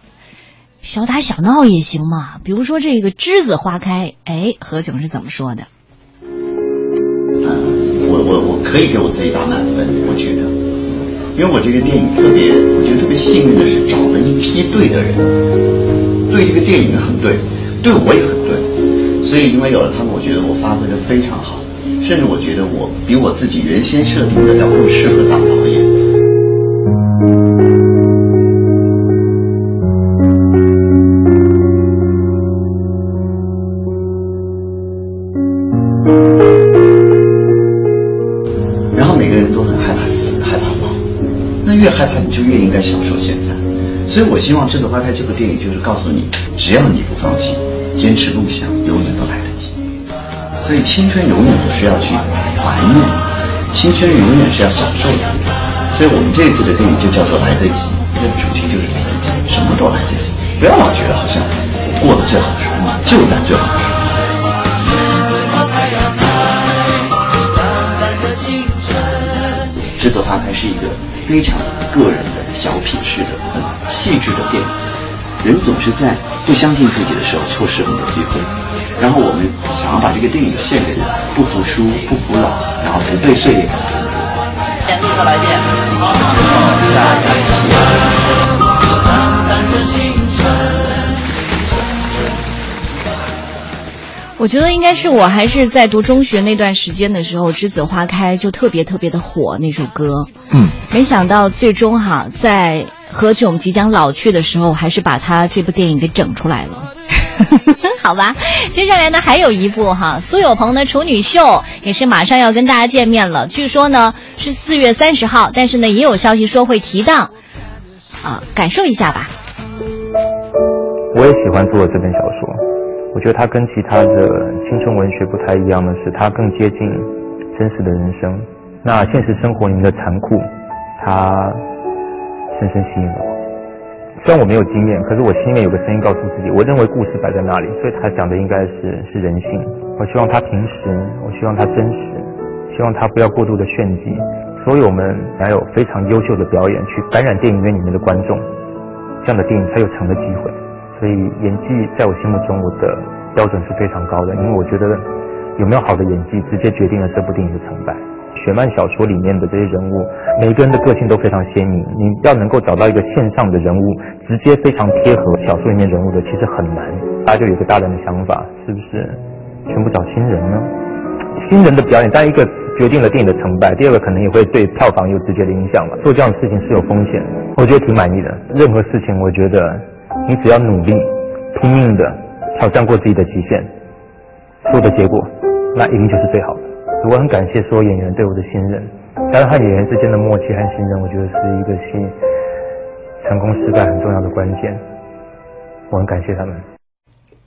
[0.84, 2.38] 小打小闹也行嘛。
[2.44, 5.64] 比如说这个栀子花开，哎，何炅是怎么说的？
[8.04, 10.71] 我我我可以给我自己打满分，我觉得，
[11.38, 15.16] 因为我这个电影特别，我觉得特别幸运的是找了一批对的人，
[16.30, 17.40] 对这个电影很对，
[17.82, 21.60] 对我也很对，所以因为有了他们，我觉得我发挥的非常好，
[22.02, 26.21] 甚至我觉得我比我自己原先设定的要更适合当导演。
[42.62, 43.50] 应该享受现在。
[44.06, 47.56] 所以我希望《栀子花开》这部电影就是告诉你，只要你不放弃，
[47.98, 49.74] 坚持梦想，永远都来得及。
[50.62, 52.14] 所以青春永远不是要去
[52.62, 53.02] 怀念，
[53.74, 55.26] 青春永远是要享受的。
[55.98, 57.90] 所以我们这一次的电影就叫做《来得及》，
[58.22, 59.10] 那主题就是来得
[59.48, 60.46] 及，什么都来得及。
[60.60, 61.42] 不要老觉得好像
[62.00, 62.78] 过得最好的时候
[63.10, 63.92] 就在最好的时候。
[70.02, 70.90] 栀子花开是一个
[71.28, 71.56] 非常
[71.94, 73.60] 个人的小品式的、很
[73.90, 74.70] 细致的电影。
[75.44, 78.40] 人总是在不相信自己的时候错失很多机会，
[79.02, 79.50] 然后我们
[79.82, 80.94] 想要把这个电影献给
[81.34, 82.50] 不服输、不服老，
[82.84, 85.02] 然后不被岁月改变的人。
[85.02, 85.58] 立刻来电，
[85.98, 86.14] 好，
[86.94, 88.71] 大家一起。
[94.42, 100.16] 我觉得应该是我还是在读中学那段时间的时候，《栀子花开》就特别特别的火那首歌。
[100.50, 106.92] 嗯，没想到最终哈，在何炅即将老去的时候，还是把他这部电影给整出来了。
[108.02, 108.36] 好吧，
[108.72, 113.46] 接下来呢还有一部哈，苏有朋的处女秀也是马上要跟大家见面了。
[113.46, 117.30] 据说呢是四月三十号，但是呢也有消息说会提档，
[118.24, 119.28] 啊，感受一下吧。
[121.16, 122.71] 我也喜欢做这本小说，
[123.14, 126.80] 我觉得它跟其他的青春文学不太一样的是，它更接近
[127.60, 128.40] 真实的人生。
[128.84, 130.40] 那现实生活里面的残酷，
[131.04, 131.54] 它
[132.60, 133.32] 深深吸引了我。
[134.24, 139.50] 虽然我没有经验，可是我心里面有个声音告诉自己，我认为故事摆在那里，所以他讲的应该是是人性。
[140.00, 140.90] 我希望它平实，
[141.26, 142.00] 我希望它真实，
[142.76, 144.16] 希望它不要过度的炫技。
[144.64, 148.40] 所以我们还有非常优秀的表演，去感染电影院里面的观众，
[149.26, 150.52] 这样的电影才有成的机会。
[151.02, 152.96] 所以演技在我心目中，我的
[153.36, 154.86] 标准是非常高的，因为我觉得
[155.58, 157.92] 有没有好的演技，直接决定了这部电影的成败。
[158.38, 160.06] 雪漫小说里面的这些人物，
[160.40, 161.84] 每个人的个性都非常鲜明。
[161.98, 163.98] 你要能够找到一个线上的人物，
[164.28, 166.86] 直接非常贴合小说里面人物的，其实很难。
[167.26, 169.10] 大家就有个大胆的想法，是不是
[169.66, 170.62] 全部找新人呢？
[171.50, 172.46] 新人的表演，当然一个
[172.80, 175.98] 决定了电影的成败，第二个可能也会对票房有直接的影响嘛。
[176.04, 177.22] 做这样的事情是有风险，
[177.58, 178.30] 我觉得挺满意的。
[178.54, 179.60] 任何事情，我觉得
[180.28, 180.94] 你只要努力、
[181.60, 182.18] 拼命的
[182.60, 183.64] 挑战过自己的极限，
[184.64, 185.26] 所有的结果，
[185.76, 186.62] 那一定就是最好的。
[187.10, 188.84] 我很感谢所有演员对我的信任，
[189.32, 192.08] 当然和演员之间的默契和信任，我觉得是一个戏
[193.28, 194.78] 成功失败很重要的关键。
[195.90, 196.71] 我很感谢他们。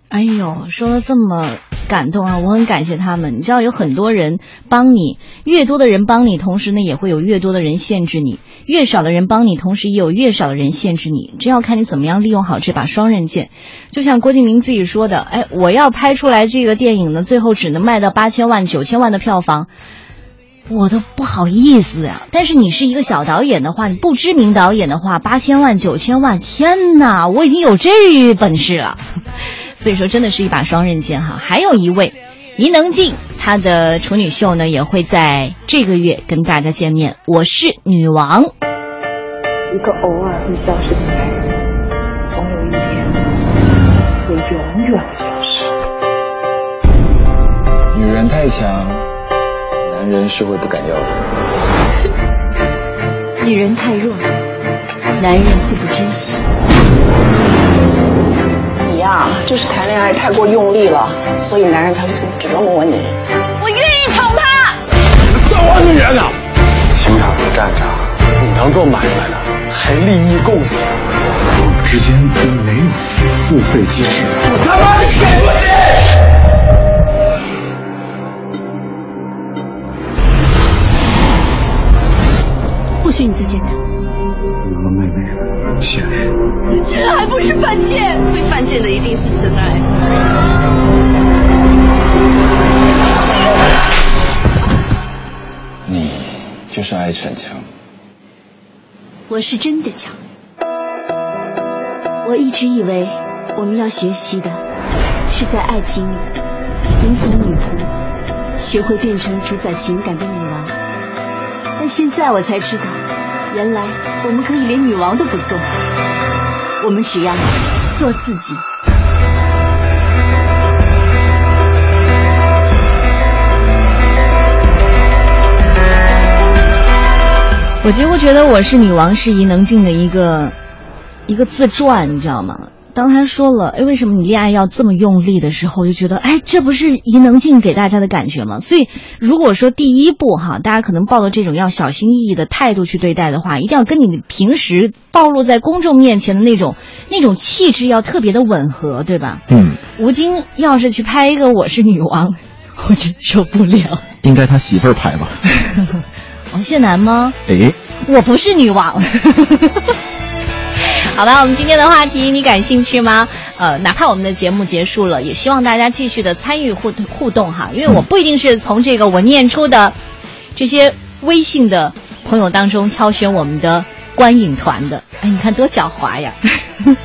[0.09, 1.45] 哎呦，说的这么
[1.89, 2.39] 感动啊！
[2.39, 3.39] 我很感谢他们。
[3.39, 4.39] 你知道，有很多人
[4.69, 11.35] 帮你，越多的人帮你，同时呢，也会有越多的人限制你；越少的人帮你，同时也有越少的人限制你。
[11.41, 13.51] 这要看你怎么样利用好这把双刃剑。
[13.91, 19.67] 就像郭敬明自己说的：“哎，我要拍出来这个电影呢，最后只能卖到八千万、九千万的票房。”
[20.71, 28.97] 我都不好意思呀，但是你是一个小导演的话，你不知名导演的话，八千万、九千万，天哪，我已经有这本事了。
[29.85, 31.37] 所以说，真的是一把双刃剑哈。
[31.39, 32.15] 还有一位，
[32.57, 37.17] 伊能静，她的处女秀呢也会在这个月跟大家见面。
[37.27, 38.45] 我是女王。
[38.45, 42.97] 一个偶尔会消失的男人，总有一天
[44.27, 45.67] 会永远的消失。
[47.99, 48.89] 女人太强。
[49.93, 51.07] 男人是会不敢要的。
[53.45, 54.17] 女人太弱，
[55.21, 56.39] 男人会不珍惜。
[59.47, 61.09] 就是谈恋爱太过用力了，
[61.39, 63.03] 所以男人才会这么折磨你。
[63.63, 64.75] 我愿意宠他。
[65.51, 66.25] 大王女人啊！
[66.93, 67.85] 情场上站着，
[68.41, 69.37] 你当做买卖呢，
[69.69, 70.89] 还利益共享。
[70.89, 72.17] 我们之间
[72.65, 72.89] 没有
[73.43, 74.23] 付费机制。
[74.53, 75.65] 我他妈的谁不起！
[83.03, 83.84] 不许你最简单。
[85.93, 87.01] 有了妹妹，现实。
[87.03, 88.19] 这还不是犯贱？
[88.33, 89.81] 会犯贱的一定是真爱。
[95.87, 96.11] 你
[96.71, 97.59] 就是爱逞强。
[99.29, 100.13] 我是真的强。
[102.27, 103.07] 我一直以为
[103.57, 104.51] 我们要学习的
[105.29, 106.17] 是在爱情里
[107.03, 110.65] 听从女仆，学会变成主宰情感的女王。
[111.79, 112.85] 但现在我才知道，
[113.55, 113.83] 原来
[114.27, 115.57] 我们可以连女王都不做，
[116.85, 117.33] 我们只要
[117.99, 118.53] 做自己。
[127.85, 130.51] 我几乎觉得我是女王是伊能静的一个
[131.27, 132.59] 一个自传，你知道吗？
[132.95, 138.61] 当他说了，哎，为什么你恋爱要这么用力的时候，我就觉得，哎，这不是伊能静给大家的感觉吗？
[138.61, 138.89] 所以，
[139.19, 146.77] 如果说第一步哈，大家可能抱着这种要小心翼翼的态度去对待的话，一定要跟你平时暴露在公众面前的那种
[147.11, 149.41] 那种气质要特别的吻合，对吧？
[149.49, 149.73] 嗯。
[149.99, 152.31] 吴京要是去拍一个《我是女王》，
[152.89, 154.01] 我真受不了。
[154.23, 155.29] 应该他媳妇儿拍吧？
[156.53, 157.33] 王谢楠吗？
[157.49, 157.73] 哎，
[158.07, 159.01] 我不是女王。
[161.17, 163.29] 好吧，我们今天的话题你感兴趣吗？
[163.57, 169.93] 呃，哪怕我们的节目结束了，也希望大家继续的参与互互动哈，因为我不一定是从这个我念出的
[170.57, 171.93] 这些微信的
[172.29, 173.85] 朋友当中挑选我们的
[174.17, 175.01] 观影团的。
[175.21, 176.33] 哎，你看多狡猾呀！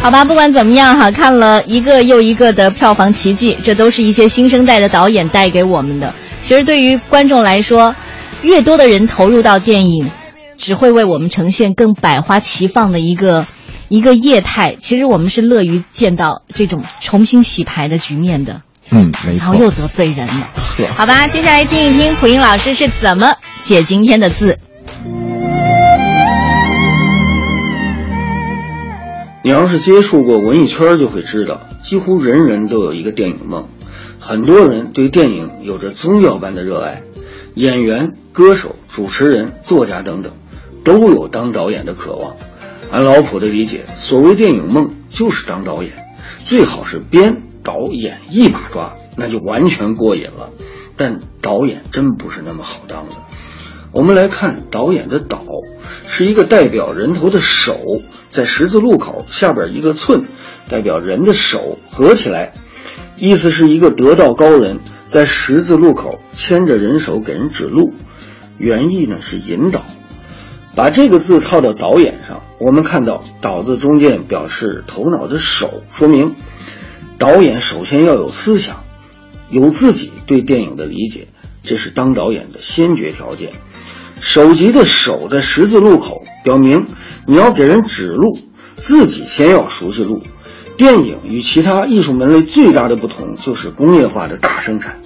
[0.00, 6.10] 好吧，不管怎么样哈，看了一个又一个的票房奇迹，这都是一些新生代的导演带给我们的。
[6.40, 7.94] 其实对于观众来说，
[8.40, 10.10] 越多的人投入到电影，
[10.60, 13.46] 只会为我们呈现更百花齐放的一个
[13.88, 14.76] 一个业态。
[14.78, 18.60] 其实我们是乐于见到这种重新洗牌的局面的。
[18.90, 19.38] 嗯，没错。
[19.38, 20.50] 然后又得罪人了。
[20.96, 23.32] 好吧，接下来听一听蒲英老师是怎么
[23.62, 24.58] 解今天的字。
[29.42, 33.66] 你要是接触过文艺圈，就会知道，几乎人人都有一个电影梦。
[34.18, 37.02] 很多人对电影有着宗教般的热爱，
[37.54, 40.32] 演员、歌手、主持人、作家等等，
[40.84, 42.36] 都有当导演的渴望。
[42.90, 45.92] 按老普的理解，所谓电影梦就是当导演，
[46.44, 50.50] 最好是编导演一把抓，那就完全过瘾了。
[50.96, 53.14] 但导演真不是那么好当的。
[53.92, 55.42] 我们来看导演的“导”，
[56.06, 57.78] 是一个代表人头的手，
[58.28, 60.22] 在十字路口下边一个寸，
[60.68, 62.52] 代表人的手合起来。
[63.16, 67.92] 意思是一个得道高人，在十字路口牵着人手给人指路，
[68.58, 69.84] 原意呢是引导。
[70.74, 76.36] 把这个字套到导演上，我们看到“导”字中间表示头脑的手，说明
[77.18, 78.84] 导演首先要有思想，
[79.50, 81.26] 有自己对电影的理解，
[81.62, 83.50] 这是当导演的先决条件。
[84.20, 86.86] 手级的手在十字路口，表明
[87.26, 88.38] 你要给人指路，
[88.76, 90.22] 自己先要熟悉路。
[90.76, 95.00] 电影与其他艺术门类最大的不同就是工业化的大生产，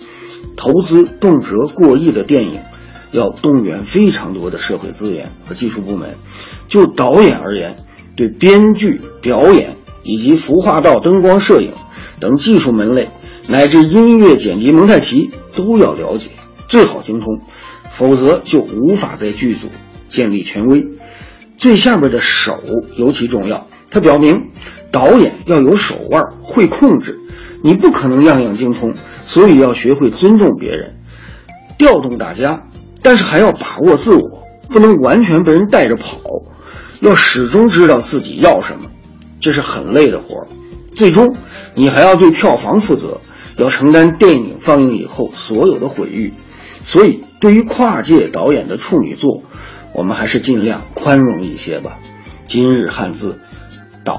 [0.56, 2.60] 投资动辄过亿的电影，
[3.14, 6.16] 要动员非常多的社会资源和技术部门。
[6.68, 7.76] 就导演而言，
[8.16, 11.72] 对编剧、表演以及服化道、灯光、摄影
[12.18, 13.10] 等技术门类，
[13.46, 16.30] 乃至音乐剪辑、蒙太奇都要了解，
[16.68, 17.38] 最好精通，
[17.92, 19.68] 否则就无法在剧组
[20.08, 20.84] 建立权威。
[21.56, 22.58] 最下面的手
[22.96, 24.50] 尤其重要，它表明。
[24.90, 27.18] 导演要有手腕，会控制，
[27.64, 28.94] 你不可能样样精通，
[29.26, 30.94] 所以要学会尊重别人，
[31.76, 32.68] 调动大家，
[33.04, 36.18] 但是还要把握自我，不能完全被人带着跑，
[37.00, 38.90] 要始终知道自己要什么，
[39.40, 40.48] 这是很累的活儿。
[40.96, 41.36] 最终，
[41.74, 43.20] 你还要对票房负责，
[43.58, 46.32] 要承担电影放映以后所有的毁誉。
[46.82, 49.42] 所以，对于跨界导演的处女作，
[49.92, 51.98] 我们还是尽量宽容一些吧。
[52.48, 53.38] 今日汉字，
[54.02, 54.18] 导。